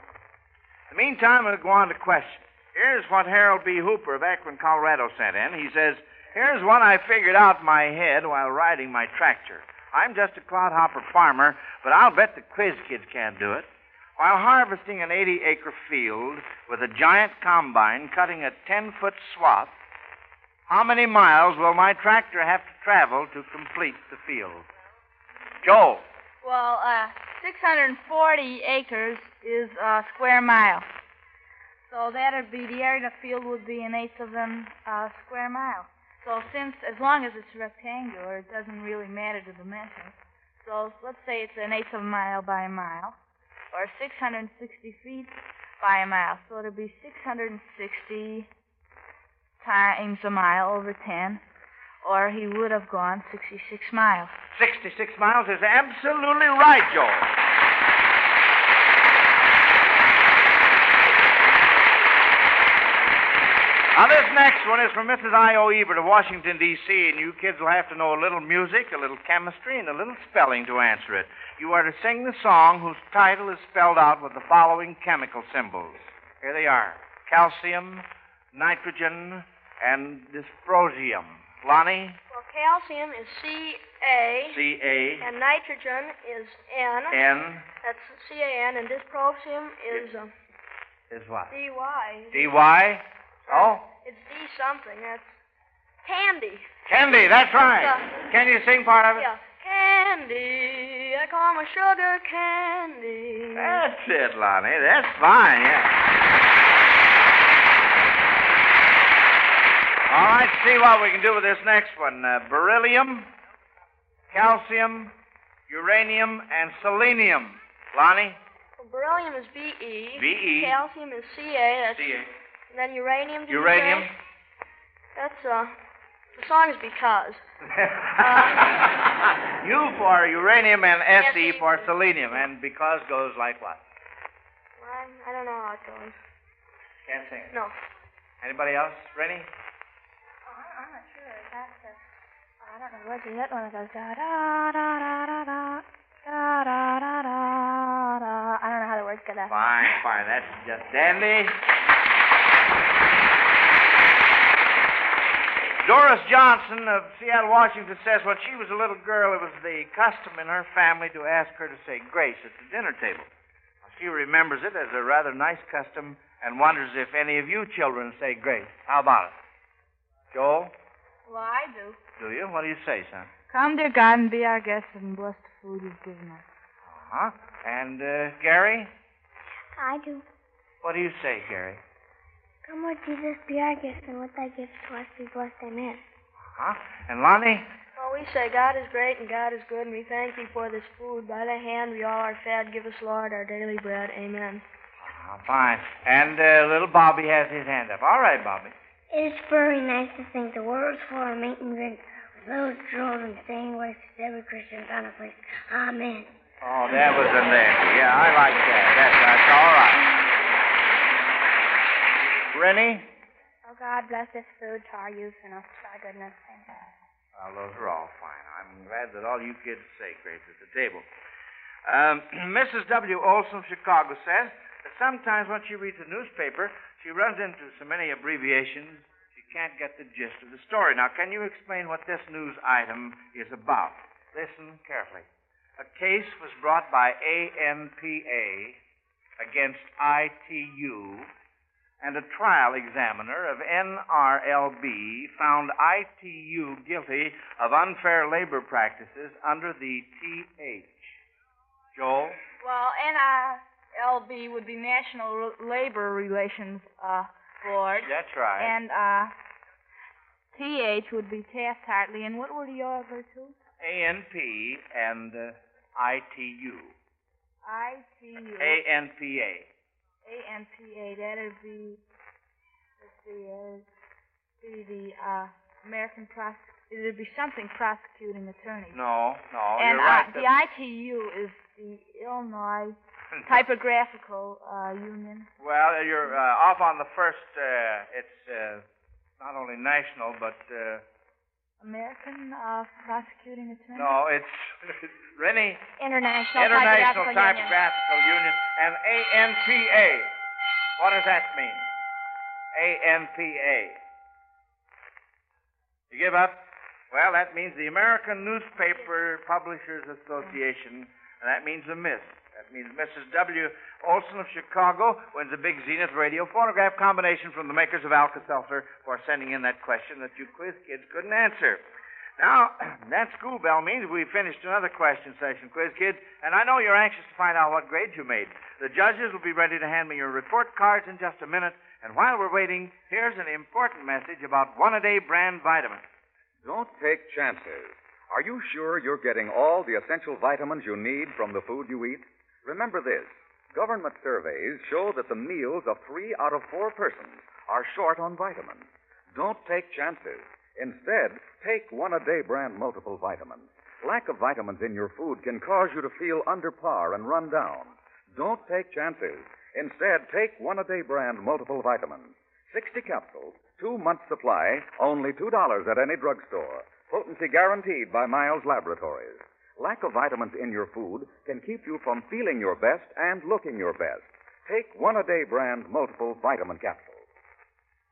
In 0.91 0.97
the 0.97 1.03
meantime, 1.03 1.47
I'll 1.47 1.57
go 1.57 1.69
on 1.69 1.89
to 1.89 1.93
questions. 1.93 2.43
Here's 2.73 3.05
what 3.09 3.25
Harold 3.25 3.61
B. 3.65 3.77
Hooper 3.77 4.15
of 4.15 4.23
Akron, 4.23 4.57
Colorado 4.57 5.09
sent 5.17 5.35
in. 5.35 5.59
He 5.59 5.69
says, 5.73 5.95
Here's 6.33 6.63
one 6.63 6.81
I 6.81 6.97
figured 7.07 7.35
out 7.35 7.59
in 7.59 7.65
my 7.65 7.83
head 7.83 8.25
while 8.25 8.51
riding 8.51 8.91
my 8.91 9.05
tractor. 9.17 9.61
I'm 9.97 10.13
just 10.13 10.37
a 10.37 10.41
clodhopper 10.41 11.01
farmer, 11.11 11.55
but 11.83 11.91
I'll 11.91 12.15
bet 12.15 12.35
the 12.35 12.43
quiz 12.53 12.75
kids 12.87 13.03
can't 13.11 13.39
do 13.39 13.53
it. 13.53 13.65
While 14.17 14.37
harvesting 14.37 15.01
an 15.01 15.11
80 15.11 15.41
acre 15.43 15.73
field 15.89 16.37
with 16.69 16.81
a 16.81 16.87
giant 16.87 17.31
combine 17.41 18.09
cutting 18.13 18.43
a 18.43 18.51
10 18.67 18.93
foot 19.01 19.15
swath, 19.33 19.69
how 20.67 20.83
many 20.83 21.07
miles 21.07 21.57
will 21.57 21.73
my 21.73 21.93
tractor 21.93 22.43
have 22.43 22.61
to 22.61 22.73
travel 22.83 23.25
to 23.33 23.41
complete 23.51 23.95
the 24.11 24.17
field? 24.27 24.61
Joel. 25.65 25.97
Well, 26.45 26.79
uh, 26.85 27.07
640 27.43 28.61
acres 28.67 29.17
is 29.43 29.69
a 29.81 30.03
square 30.13 30.41
mile. 30.41 30.83
So 31.91 32.11
that'd 32.13 32.51
be 32.51 32.67
the 32.67 32.83
area 32.83 33.07
of 33.07 33.13
the 33.13 33.27
field 33.27 33.45
would 33.45 33.65
be 33.65 33.81
an 33.81 33.95
eighth 33.95 34.19
of 34.19 34.35
an 34.35 34.67
uh, 34.85 35.09
square 35.25 35.49
mile. 35.49 35.85
So 36.27 36.43
since, 36.51 36.75
as 36.83 36.99
long 36.99 37.23
as 37.23 37.31
it's 37.39 37.47
rectangular, 37.55 38.43
it 38.43 38.51
doesn't 38.51 38.81
really 38.83 39.07
matter 39.07 39.39
the 39.47 39.53
dimensions. 39.53 40.11
So 40.67 40.91
let's 40.99 41.15
say 41.25 41.39
it's 41.39 41.55
an 41.55 41.71
eighth 41.71 41.95
of 41.95 42.01
a 42.01 42.03
mile 42.03 42.41
by 42.41 42.67
a 42.67 42.69
mile, 42.69 43.15
or 43.71 43.87
660 43.95 44.51
feet 45.01 45.25
by 45.79 46.03
a 46.03 46.05
mile. 46.05 46.37
So 46.49 46.59
it'll 46.59 46.75
be 46.75 46.91
660 46.99 47.63
times 49.63 50.19
a 50.25 50.29
mile 50.29 50.75
over 50.75 50.91
10, 50.91 51.39
or 52.03 52.29
he 52.29 52.45
would 52.45 52.71
have 52.71 52.89
gone 52.91 53.23
66 53.31 53.63
miles. 53.93 54.27
66 54.59 55.07
miles 55.17 55.47
is 55.47 55.63
absolutely 55.63 56.51
right, 56.59 56.83
Joel. 56.91 57.46
Now, 63.97 64.05
this 64.05 64.29
next 64.35 64.61
one 64.69 64.79
is 64.79 64.93
from 64.93 65.07
Mrs. 65.07 65.33
I.O. 65.33 65.69
Ebert 65.73 65.97
of 65.97 66.05
Washington, 66.05 66.59
D.C., 66.59 67.09
and 67.09 67.17
you 67.17 67.33
kids 67.41 67.57
will 67.59 67.73
have 67.73 67.89
to 67.89 67.97
know 67.97 68.13
a 68.13 68.21
little 68.21 68.39
music, 68.39 68.93
a 68.93 69.01
little 69.01 69.17
chemistry, 69.25 69.79
and 69.79 69.89
a 69.89 69.97
little 69.97 70.13
spelling 70.29 70.67
to 70.67 70.77
answer 70.77 71.17
it. 71.17 71.25
You 71.59 71.73
are 71.73 71.81
to 71.81 71.89
sing 72.05 72.23
the 72.23 72.37
song 72.43 72.79
whose 72.79 73.01
title 73.11 73.49
is 73.49 73.57
spelled 73.71 73.97
out 73.97 74.21
with 74.21 74.35
the 74.35 74.45
following 74.47 74.95
chemical 75.03 75.41
symbols. 75.49 75.97
Here 76.45 76.53
they 76.53 76.67
are 76.67 76.93
calcium, 77.25 78.01
nitrogen, 78.53 79.41
and 79.81 80.21
dysprosium. 80.29 81.25
Lonnie? 81.65 82.13
Well, 82.29 82.45
calcium 82.53 83.09
is 83.17 83.25
C-A. 83.41 84.53
C-A. 84.53 85.25
And 85.25 85.41
nitrogen 85.41 86.13
is 86.37 86.45
N. 86.69 87.01
N. 87.17 87.37
That's 87.81 87.97
C-A-N, 88.29 88.77
and 88.77 88.87
dysprosium 88.87 89.73
is 89.89 90.13
uh, 90.13 90.29
Is 91.09 91.27
what? 91.27 91.49
D-Y. 91.49 92.25
D-Y? 92.31 93.01
Oh? 93.53 93.79
It's 94.05 94.17
D 94.29 94.33
something. 94.57 94.99
That's 95.01 95.23
candy. 96.07 96.55
Candy, 96.89 97.27
that's 97.27 97.53
right. 97.53 97.83
Yeah. 97.83 98.31
Can 98.31 98.47
you 98.47 98.59
sing 98.65 98.83
part 98.83 99.05
of 99.05 99.17
it? 99.17 99.23
Yeah. 99.23 99.37
candy. 99.63 101.15
I 101.15 101.27
call 101.29 101.53
my 101.55 101.65
sugar 101.73 102.19
candy. 102.29 103.53
That's 103.55 103.99
it, 104.07 104.37
Lonnie. 104.37 104.79
That's 104.79 105.07
fine, 105.19 105.61
yeah. 105.61 106.47
All 110.17 110.25
right, 110.25 110.49
see 110.65 110.77
what 110.79 111.01
we 111.01 111.11
can 111.11 111.21
do 111.21 111.35
with 111.35 111.43
this 111.43 111.59
next 111.65 111.91
one. 111.99 112.23
Uh, 112.23 112.39
beryllium, 112.49 113.23
calcium, 114.33 115.11
uranium, 115.69 116.41
and 116.49 116.71
selenium. 116.81 117.51
Lonnie? 117.95 118.33
Well, 118.79 118.87
beryllium 118.91 119.35
is 119.35 119.45
Be. 119.53 119.73
Be. 120.19 120.63
Calcium 120.65 121.11
is 121.11 121.25
Ca. 121.35 121.93
That's, 121.93 121.99
Ca. 121.99 122.23
And 122.77 122.89
then 122.89 122.95
uranium. 122.95 123.49
uranium. 123.49 124.05
That's 125.17 125.41
uh, 125.41 125.65
the 126.37 126.45
song 126.45 126.69
is 126.69 126.77
because. 126.77 127.33
uh, 127.73 129.65
U 129.65 129.89
for 129.97 130.29
uranium 130.29 130.85
and 130.85 131.01
SE 131.33 131.57
for 131.57 131.81
selenium, 131.89 132.37
and 132.37 132.61
because 132.61 133.01
goes 133.09 133.33
like 133.33 133.57
what? 133.65 133.81
Well, 134.77 135.09
I 135.25 135.33
don't 135.33 135.49
know 135.49 135.57
how 135.57 135.73
it 135.73 135.81
goes. 135.89 136.13
Can't 137.09 137.25
sing 137.33 137.41
it. 137.49 137.55
No. 137.57 137.65
Anybody 138.45 138.77
else? 138.77 138.93
Rennie? 139.17 139.41
Oh, 139.41 140.61
I'm 140.77 140.93
not 140.93 141.01
sure. 141.17 141.33
That's 141.49 141.81
a, 141.81 141.89
oh, 141.89 142.69
I 142.69 142.75
don't 142.77 142.93
know 142.93 143.09
where 143.09 143.17
to 143.25 143.31
hit 143.41 143.49
one 143.49 143.65
of 143.65 143.73
those. 143.73 143.89
Da 143.89 144.13
da 144.13 144.69
da 144.69 144.87
da 145.01 145.25
da 145.25 145.39
da. 145.49 145.81
Da, 146.29 146.61
da, 146.61 146.99
da, 147.01 147.25
da, 147.25 148.19
da. 148.21 148.33
I 148.61 148.69
don't 148.69 148.85
know 148.85 148.89
how 148.93 148.97
the 149.01 149.05
words 149.09 149.25
go 149.25 149.33
that. 149.33 149.49
Fine, 149.49 149.89
fine. 150.05 150.29
That's 150.29 150.45
just 150.69 150.85
dandy. 150.93 151.49
Doris 155.87 156.19
Johnson 156.29 156.87
of 156.91 157.03
Seattle, 157.19 157.49
Washington 157.49 157.95
says 158.03 158.19
when 158.25 158.35
she 158.43 158.55
was 158.59 158.67
a 158.69 158.75
little 158.75 158.97
girl, 159.05 159.31
it 159.33 159.41
was 159.41 159.53
the 159.63 159.83
custom 159.95 160.35
in 160.39 160.47
her 160.47 160.65
family 160.75 161.07
to 161.15 161.23
ask 161.23 161.49
her 161.55 161.67
to 161.67 161.79
say 161.87 162.01
grace 162.11 162.35
at 162.43 162.51
the 162.59 162.67
dinner 162.75 162.91
table. 162.99 163.23
She 163.99 164.07
remembers 164.07 164.61
it 164.63 164.75
as 164.75 164.89
a 164.93 165.01
rather 165.01 165.33
nice 165.33 165.57
custom 165.71 166.17
and 166.45 166.59
wonders 166.59 166.91
if 166.93 167.15
any 167.15 167.39
of 167.39 167.47
you 167.47 167.65
children 167.75 168.11
say 168.19 168.35
grace. 168.35 168.67
How 168.85 168.99
about 168.99 169.27
it? 169.31 169.33
Joel, 170.35 170.67
Well, 171.31 171.41
I 171.41 171.65
do. 171.73 171.95
do 172.19 172.35
you? 172.35 172.45
What 172.51 172.61
do 172.61 172.67
you 172.67 172.75
say, 172.85 173.03
son? 173.09 173.23
Come, 173.51 173.77
dear 173.77 173.89
God, 173.89 174.19
and 174.19 174.29
be 174.29 174.43
our 174.43 174.59
guest 174.59 174.85
and 174.93 175.15
bless 175.15 175.35
the 175.41 175.49
food 175.67 175.81
you've 175.83 176.03
given 176.03 176.29
us. 176.29 176.43
Uh 176.43 177.31
huh? 177.31 177.31
And 177.65 178.01
uh, 178.01 178.29
Gary, 178.43 178.85
I 179.81 179.97
do. 180.03 180.21
what 180.83 180.93
do 180.93 180.99
you 180.99 181.11
say, 181.23 181.39
Gary? 181.49 181.75
Come, 182.67 182.83
Lord 182.83 182.97
Jesus, 183.07 183.39
be 183.47 183.59
our 183.59 183.75
gift, 183.75 184.03
and 184.07 184.19
with 184.19 184.31
thy 184.35 184.49
gifts 184.49 184.75
to 184.89 184.99
us 184.99 185.07
be 185.17 185.23
blessed. 185.33 185.55
Amen. 185.63 185.95
Huh? 186.35 186.75
And 187.07 187.21
Lonnie? 187.23 187.63
Well, 187.95 188.11
we 188.11 188.27
say 188.33 188.51
God 188.51 188.75
is 188.75 188.83
great 188.91 189.19
and 189.19 189.29
God 189.29 189.53
is 189.53 189.63
good, 189.69 189.87
and 189.87 189.95
we 189.95 190.03
thank 190.09 190.35
thee 190.35 190.51
for 190.53 190.69
this 190.69 190.83
food. 190.99 191.27
By 191.27 191.45
thy 191.45 191.55
hand 191.55 191.91
we 191.91 192.03
all 192.03 192.27
are 192.27 192.37
fed. 192.43 192.73
Give 192.73 192.85
us, 192.85 192.93
Lord, 193.01 193.31
our 193.31 193.45
daily 193.45 193.77
bread. 193.81 194.11
Amen. 194.19 194.61
Ah, 195.25 195.39
fine. 195.47 195.79
And 196.05 196.35
uh, 196.35 196.67
little 196.67 196.91
Bobby 196.91 197.27
has 197.27 197.47
his 197.49 197.65
hand 197.65 197.89
up. 197.89 198.01
All 198.03 198.19
right, 198.19 198.43
Bobby. 198.43 198.69
It 199.15 199.31
is 199.31 199.39
very 199.49 199.79
nice 199.79 200.11
to 200.17 200.27
think 200.33 200.53
the 200.53 200.63
world's 200.63 200.99
for 201.09 201.31
of 201.31 201.39
meat 201.39 201.57
and 201.61 201.73
drink 201.73 201.99
with 202.35 202.51
those 202.51 202.75
drove 202.91 203.23
and 203.23 203.35
staying 203.45 203.77
waste 203.77 203.97
to 204.17 204.23
every 204.23 204.43
Christian 204.43 204.83
found 204.87 205.07
a 205.07 205.13
place. 205.15 205.35
Amen. 205.71 206.25
Oh, 206.61 206.87
that 206.91 207.15
was 207.15 207.27
a 207.31 207.43
dandy. 207.47 207.95
Yeah, 207.95 208.11
I 208.11 208.27
like 208.35 208.57
that. 208.59 208.85
That's, 208.97 209.17
that's 209.23 209.47
all 209.55 209.71
right. 209.71 210.06
Rennie? 212.57 212.97
Oh 213.69 213.77
God, 213.77 214.09
bless 214.09 214.25
this 214.33 214.47
food 214.57 214.81
to 214.89 214.93
our 214.97 215.13
youth 215.13 215.37
and 215.45 215.53
us 215.53 215.63
to 215.63 215.85
our 215.93 215.99
goodness. 216.01 216.33
Well, 217.37 217.53
those 217.53 217.75
are 217.77 217.85
all 217.85 218.09
fine. 218.17 218.45
I'm 218.57 218.89
glad 218.89 219.13
that 219.13 219.21
all 219.21 219.37
you 219.37 219.53
kids 219.61 219.81
say 220.01 220.17
grace 220.25 220.41
at 220.49 220.57
the 220.57 220.69
table. 220.73 220.99
Um, 221.85 222.25
Mrs. 222.57 222.89
W. 222.89 223.21
Olson 223.21 223.61
of 223.61 223.69
Chicago 223.69 224.17
says 224.25 224.49
that 224.49 224.93
sometimes 224.97 225.45
when 225.45 225.61
she 225.69 225.77
reads 225.77 226.01
a 226.01 226.09
newspaper, 226.09 226.73
she 227.05 227.13
runs 227.13 227.37
into 227.37 227.69
so 227.77 227.85
many 227.85 228.09
abbreviations 228.09 228.97
she 229.37 229.45
can't 229.53 229.77
get 229.77 229.93
the 230.01 230.09
gist 230.17 230.41
of 230.41 230.49
the 230.49 230.57
story. 230.65 230.97
Now, 230.97 231.13
can 231.13 231.29
you 231.29 231.45
explain 231.45 231.85
what 231.87 232.01
this 232.09 232.21
news 232.33 232.57
item 232.65 233.13
is 233.37 233.47
about? 233.53 233.93
Listen 234.33 234.81
carefully. 234.89 235.23
A 235.77 235.85
case 236.01 236.25
was 236.41 236.49
brought 236.57 236.89
by 236.89 237.13
ANPA 237.21 238.49
against 239.37 239.85
ITU, 240.01 241.21
and 242.03 242.15
a 242.15 242.21
trial 242.37 242.73
examiner 242.75 243.49
of 243.49 243.57
NRLB 243.57 245.25
found 245.37 245.71
ITU 245.81 246.75
guilty 246.87 247.31
of 247.59 247.73
unfair 247.73 248.29
labor 248.29 248.61
practices 248.61 249.31
under 249.47 249.73
the 249.73 250.01
TH. 250.21 250.85
Joel? 251.97 252.29
Well, 252.65 252.89
NRLB 253.09 254.53
would 254.53 254.67
be 254.67 254.75
National 254.75 255.51
Labor 255.67 256.13
Relations 256.13 256.81
uh, 257.03 257.23
Board. 257.65 258.01
That's 258.09 258.29
right. 258.37 258.61
And 258.61 258.91
uh, 258.91 259.25
TH 260.57 261.11
would 261.11 261.29
be 261.29 261.43
Taft-Hartley. 261.51 262.25
And 262.25 262.37
what 262.37 262.53
were 262.53 262.67
the 262.67 262.83
other 262.83 263.25
two? 263.33 263.49
ANP 263.81 264.77
and 264.95 265.33
uh, 265.33 265.51
ITU. 265.97 266.77
ITU. 267.65 268.57
ANPA. 268.61 269.76
ANPA. 270.27 271.17
That'd 271.17 271.53
be, 271.63 271.97
let's 273.01 273.17
see, 273.25 273.47
uh, 273.47 273.77
be 274.61 274.83
the 274.87 275.03
uh, 275.23 275.47
American 275.87 276.27
prosec. 276.35 276.55
It'd 276.91 277.17
be 277.17 277.27
something 277.35 277.67
prosecuting 277.75 278.47
attorney. 278.47 278.87
No, 278.95 279.35
no, 279.51 279.63
and 279.81 279.97
you're 279.97 280.05
right. 280.07 280.27
uh, 280.27 280.39
the 280.39 280.47
ITU 280.47 281.19
is 281.43 281.49
the 281.77 281.99
Illinois 282.23 282.95
Typographical 283.51 284.57
uh, 284.63 284.93
Union. 284.95 285.45
Well, 285.59 286.03
you're 286.03 286.31
uh, 286.31 286.65
off 286.71 286.79
on 286.79 286.97
the 286.97 287.07
first. 287.15 287.43
Uh, 287.59 288.17
it's 288.17 288.39
uh, 288.47 288.79
not 289.43 289.55
only 289.59 289.75
national, 289.75 290.35
but 290.39 290.55
uh, 290.71 290.99
American 291.83 292.53
uh, 292.53 292.83
Prosecuting 293.05 293.77
Attorney. 293.77 294.01
no, 294.01 294.25
it's 294.29 294.49
Rennie 295.37 295.77
International, 296.01 296.65
International 296.65 297.29
Typographical 297.29 298.17
Union. 298.25 298.49
Union 298.49 298.55
and 298.81 298.93
ANPA. 299.05 300.07
What 301.01 301.11
does 301.13 301.25
that 301.25 301.53
mean? 301.53 301.77
ANPA. 302.81 303.93
You 306.11 306.17
give 306.17 306.33
up? 306.33 306.53
Well, 307.13 307.31
that 307.31 307.55
means 307.55 307.73
the 307.77 307.87
American 307.87 308.43
Newspaper 308.43 309.39
Publishers 309.47 310.03
Association, 310.09 311.05
and 311.05 311.47
that 311.47 311.63
means 311.63 311.83
a 311.91 311.95
miss. 311.95 312.19
That 312.57 312.73
means 312.73 312.89
Mrs. 312.97 313.29
W. 313.37 313.69
Olson 314.01 314.41
of 314.41 314.49
Chicago 314.49 315.21
wins 315.37 315.53
a 315.53 315.61
big 315.61 315.77
Zenith 315.85 316.09
radio 316.17 316.49
phonograph 316.49 316.97
combination 316.97 317.53
from 317.53 317.69
the 317.69 317.77
makers 317.77 318.01
of 318.01 318.09
Alka-Seltzer 318.09 318.81
for 319.05 319.21
sending 319.29 319.53
in 319.53 319.61
that 319.61 319.85
question 319.85 320.17
that 320.25 320.33
you 320.41 320.49
quiz 320.57 320.73
kids 320.89 321.05
couldn't 321.13 321.37
answer. 321.37 321.77
Now, 322.41 322.73
that 323.13 323.29
school 323.37 323.61
bell 323.61 323.85
means 323.85 324.09
we've 324.09 324.33
finished 324.33 324.65
another 324.65 324.89
question 324.89 325.37
session, 325.37 325.69
quiz 325.69 325.93
kids, 326.01 326.17
and 326.41 326.57
I 326.57 326.65
know 326.65 326.81
you're 326.81 326.97
anxious 326.97 327.29
to 327.29 327.37
find 327.37 327.53
out 327.53 327.69
what 327.69 327.93
grade 327.93 328.17
you 328.17 328.25
made. 328.25 328.49
The 328.81 328.89
judges 328.89 329.29
will 329.29 329.45
be 329.45 329.53
ready 329.53 329.77
to 329.77 329.85
hand 329.85 330.09
me 330.09 330.17
your 330.17 330.33
report 330.33 330.73
cards 330.73 331.05
in 331.05 331.21
just 331.21 331.37
a 331.45 331.47
minute, 331.47 331.77
and 332.01 332.17
while 332.17 332.41
we're 332.41 332.49
waiting, 332.53 332.89
here's 333.13 333.37
an 333.37 333.53
important 333.53 334.01
message 334.09 334.41
about 334.41 334.73
one-a-day 334.81 335.29
brand 335.29 335.61
vitamins. 335.61 336.09
Don't 336.65 336.89
take 337.05 337.29
chances. 337.37 337.85
Are 338.33 338.41
you 338.41 338.65
sure 338.73 338.97
you're 338.97 339.21
getting 339.21 339.53
all 339.53 339.85
the 339.85 339.93
essential 339.93 340.35
vitamins 340.41 340.89
you 340.89 340.97
need 340.97 341.29
from 341.37 341.53
the 341.53 341.61
food 341.61 341.85
you 341.85 342.01
eat? 342.05 342.25
Remember 342.67 342.99
this 342.99 343.23
government 343.73 344.13
surveys 344.21 344.75
show 344.91 345.13
that 345.15 345.29
the 345.29 345.39
meals 345.39 345.87
of 345.87 345.95
three 346.03 346.35
out 346.35 346.51
of 346.51 346.67
four 346.69 346.91
persons 346.91 347.39
are 347.71 347.87
short 347.95 348.19
on 348.19 348.35
vitamins. 348.35 348.83
Don't 349.35 349.57
take 349.71 349.87
chances. 349.95 350.43
Instead, 350.75 351.31
take 351.63 351.87
one 351.95 352.11
a 352.11 352.19
day 352.19 352.41
brand 352.45 352.75
multiple 352.75 353.15
vitamins. 353.15 353.71
Lack 354.05 354.27
of 354.27 354.37
vitamins 354.37 354.81
in 354.83 354.93
your 354.93 355.09
food 355.15 355.41
can 355.43 355.59
cause 355.63 355.89
you 355.95 356.01
to 356.01 356.11
feel 356.19 356.43
under 356.45 356.69
par 356.69 357.15
and 357.15 357.27
run 357.27 357.49
down. 357.49 357.87
Don't 358.35 358.59
take 358.67 358.91
chances. 358.93 359.39
Instead, 359.79 360.27
take 360.35 360.51
one 360.59 360.77
a 360.77 360.83
day 360.83 361.01
brand 361.01 361.39
multiple 361.39 361.81
vitamins. 361.81 362.35
60 362.75 362.99
capsules, 363.07 363.55
two 363.79 363.97
months 363.97 364.27
supply, 364.27 364.83
only 364.99 365.31
$2 365.31 365.49
at 365.87 365.97
any 365.97 366.19
drugstore. 366.19 366.83
Potency 367.09 367.47
guaranteed 367.47 368.11
by 368.11 368.25
Miles 368.27 368.65
Laboratories. 368.67 369.39
Lack 369.77 370.01
of 370.01 370.13
vitamins 370.13 370.57
in 370.57 370.73
your 370.73 370.89
food 370.89 371.29
can 371.45 371.61
keep 371.61 371.85
you 371.85 372.01
from 372.03 372.25
feeling 372.29 372.57
your 372.59 372.75
best 372.75 373.05
and 373.13 373.45
looking 373.45 373.77
your 373.77 373.93
best. 373.93 374.25
Take 374.65 374.89
one 374.97 375.15
a 375.15 375.23
day 375.23 375.45
brand 375.45 375.85
multiple 375.87 376.35
vitamin 376.41 376.81
capsules. 376.81 377.17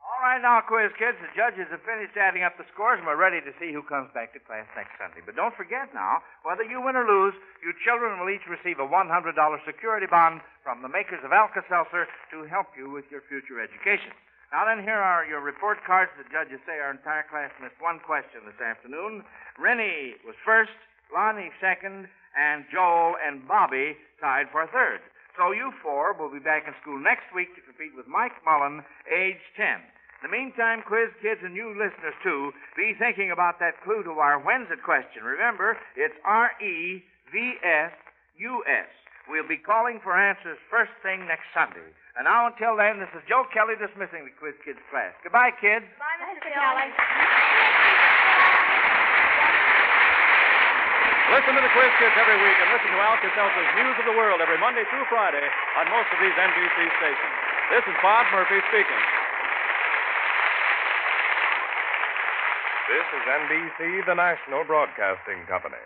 All 0.05 0.21
right, 0.21 0.37
now, 0.37 0.61
quiz 0.61 0.93
kids, 1.01 1.17
the 1.17 1.33
judges 1.33 1.65
have 1.73 1.81
finished 1.81 2.13
adding 2.13 2.45
up 2.45 2.53
the 2.61 2.69
scores, 2.69 3.01
and 3.01 3.09
we're 3.09 3.17
ready 3.17 3.41
to 3.41 3.53
see 3.57 3.73
who 3.73 3.81
comes 3.81 4.13
back 4.13 4.37
to 4.37 4.39
class 4.45 4.69
next 4.77 4.93
Sunday. 5.01 5.25
But 5.25 5.33
don't 5.33 5.57
forget 5.57 5.89
now, 5.97 6.21
whether 6.45 6.61
you 6.61 6.77
win 6.77 6.93
or 6.93 7.03
lose, 7.03 7.33
you 7.65 7.73
children 7.81 8.21
will 8.21 8.29
each 8.29 8.45
receive 8.45 8.77
a 8.77 8.85
$100 8.85 9.33
security 9.65 10.05
bond 10.05 10.45
from 10.61 10.85
the 10.85 10.93
makers 10.93 11.25
of 11.25 11.33
Alka-Seltzer 11.33 12.05
to 12.05 12.37
help 12.45 12.69
you 12.77 12.93
with 12.93 13.09
your 13.09 13.25
future 13.25 13.57
education. 13.57 14.13
Now 14.53 14.69
then, 14.69 14.85
here 14.85 15.01
are 15.01 15.25
your 15.25 15.41
report 15.41 15.81
cards. 15.83 16.13
The 16.21 16.29
judges 16.29 16.61
say 16.69 16.77
our 16.77 16.93
entire 16.93 17.25
class 17.25 17.49
missed 17.57 17.81
one 17.81 17.97
question 18.05 18.45
this 18.45 18.61
afternoon. 18.61 19.25
Rennie 19.57 20.15
was 20.21 20.37
first, 20.45 20.77
Lonnie 21.13 21.51
second, 21.61 22.07
and 22.35 22.65
Joel 22.71 23.15
and 23.21 23.47
Bobby 23.47 23.95
tied 24.19 24.47
for 24.51 24.67
third. 24.67 24.99
So 25.37 25.51
you 25.51 25.71
four 25.83 26.15
will 26.15 26.31
be 26.31 26.39
back 26.39 26.63
in 26.67 26.73
school 26.81 26.99
next 26.99 27.27
week 27.35 27.51
to 27.55 27.61
compete 27.61 27.91
with 27.95 28.07
Mike 28.07 28.39
Mullen, 28.47 28.83
age 29.11 29.43
10. 29.59 29.83
In 30.23 30.31
the 30.31 30.31
meantime, 30.31 30.81
quiz 30.81 31.11
kids 31.21 31.43
and 31.43 31.55
you 31.55 31.75
listeners 31.75 32.15
too, 32.23 32.51
be 32.75 32.95
thinking 32.97 33.31
about 33.31 33.59
that 33.59 33.83
clue 33.83 34.01
to 34.03 34.15
our 34.17 34.39
when's 34.39 34.71
it 34.71 34.81
question. 34.81 35.23
Remember, 35.23 35.77
it's 35.95 36.15
R 36.23 36.51
E 36.63 37.03
V 37.31 37.59
S 37.63 37.91
U 38.39 38.63
S. 38.63 38.87
We'll 39.27 39.47
be 39.47 39.57
calling 39.57 39.99
for 40.01 40.15
answers 40.15 40.57
first 40.69 40.91
thing 41.03 41.27
next 41.27 41.51
Sunday. 41.53 41.91
And 42.15 42.23
now 42.25 42.47
until 42.47 42.77
then, 42.77 42.99
this 43.03 43.11
is 43.11 43.21
Joe 43.27 43.43
Kelly 43.51 43.75
dismissing 43.75 44.23
the 44.23 44.31
Quiz 44.39 44.55
Kids 44.63 44.79
class. 44.89 45.11
Goodbye, 45.21 45.51
kids. 45.59 45.85
Bye, 45.99 46.15
Mr. 46.31 46.47
Kelly. 46.53 47.84
Listen 51.25 51.57
to 51.57 51.63
the 51.65 51.73
Quiz 51.73 51.89
Kids 51.97 52.13
every 52.21 52.37
week 52.37 52.57
and 52.61 52.69
listen 52.69 52.85
to 52.93 53.01
Alka 53.01 53.25
Seltzer's 53.33 53.71
News 53.81 53.97
of 53.97 54.05
the 54.05 54.13
World 54.13 54.45
every 54.45 54.61
Monday 54.61 54.85
through 54.93 55.09
Friday 55.09 55.41
on 55.73 55.89
most 55.89 56.05
of 56.13 56.21
these 56.21 56.37
NBC 56.37 56.77
stations. 57.01 57.33
This 57.73 57.81
is 57.81 57.97
Bob 58.05 58.29
Murphy 58.29 58.61
speaking. 58.69 59.03
This 62.93 63.07
is 63.09 63.23
NBC, 63.25 64.05
the 64.05 64.13
national 64.13 64.69
broadcasting 64.69 65.41
company. 65.49 65.81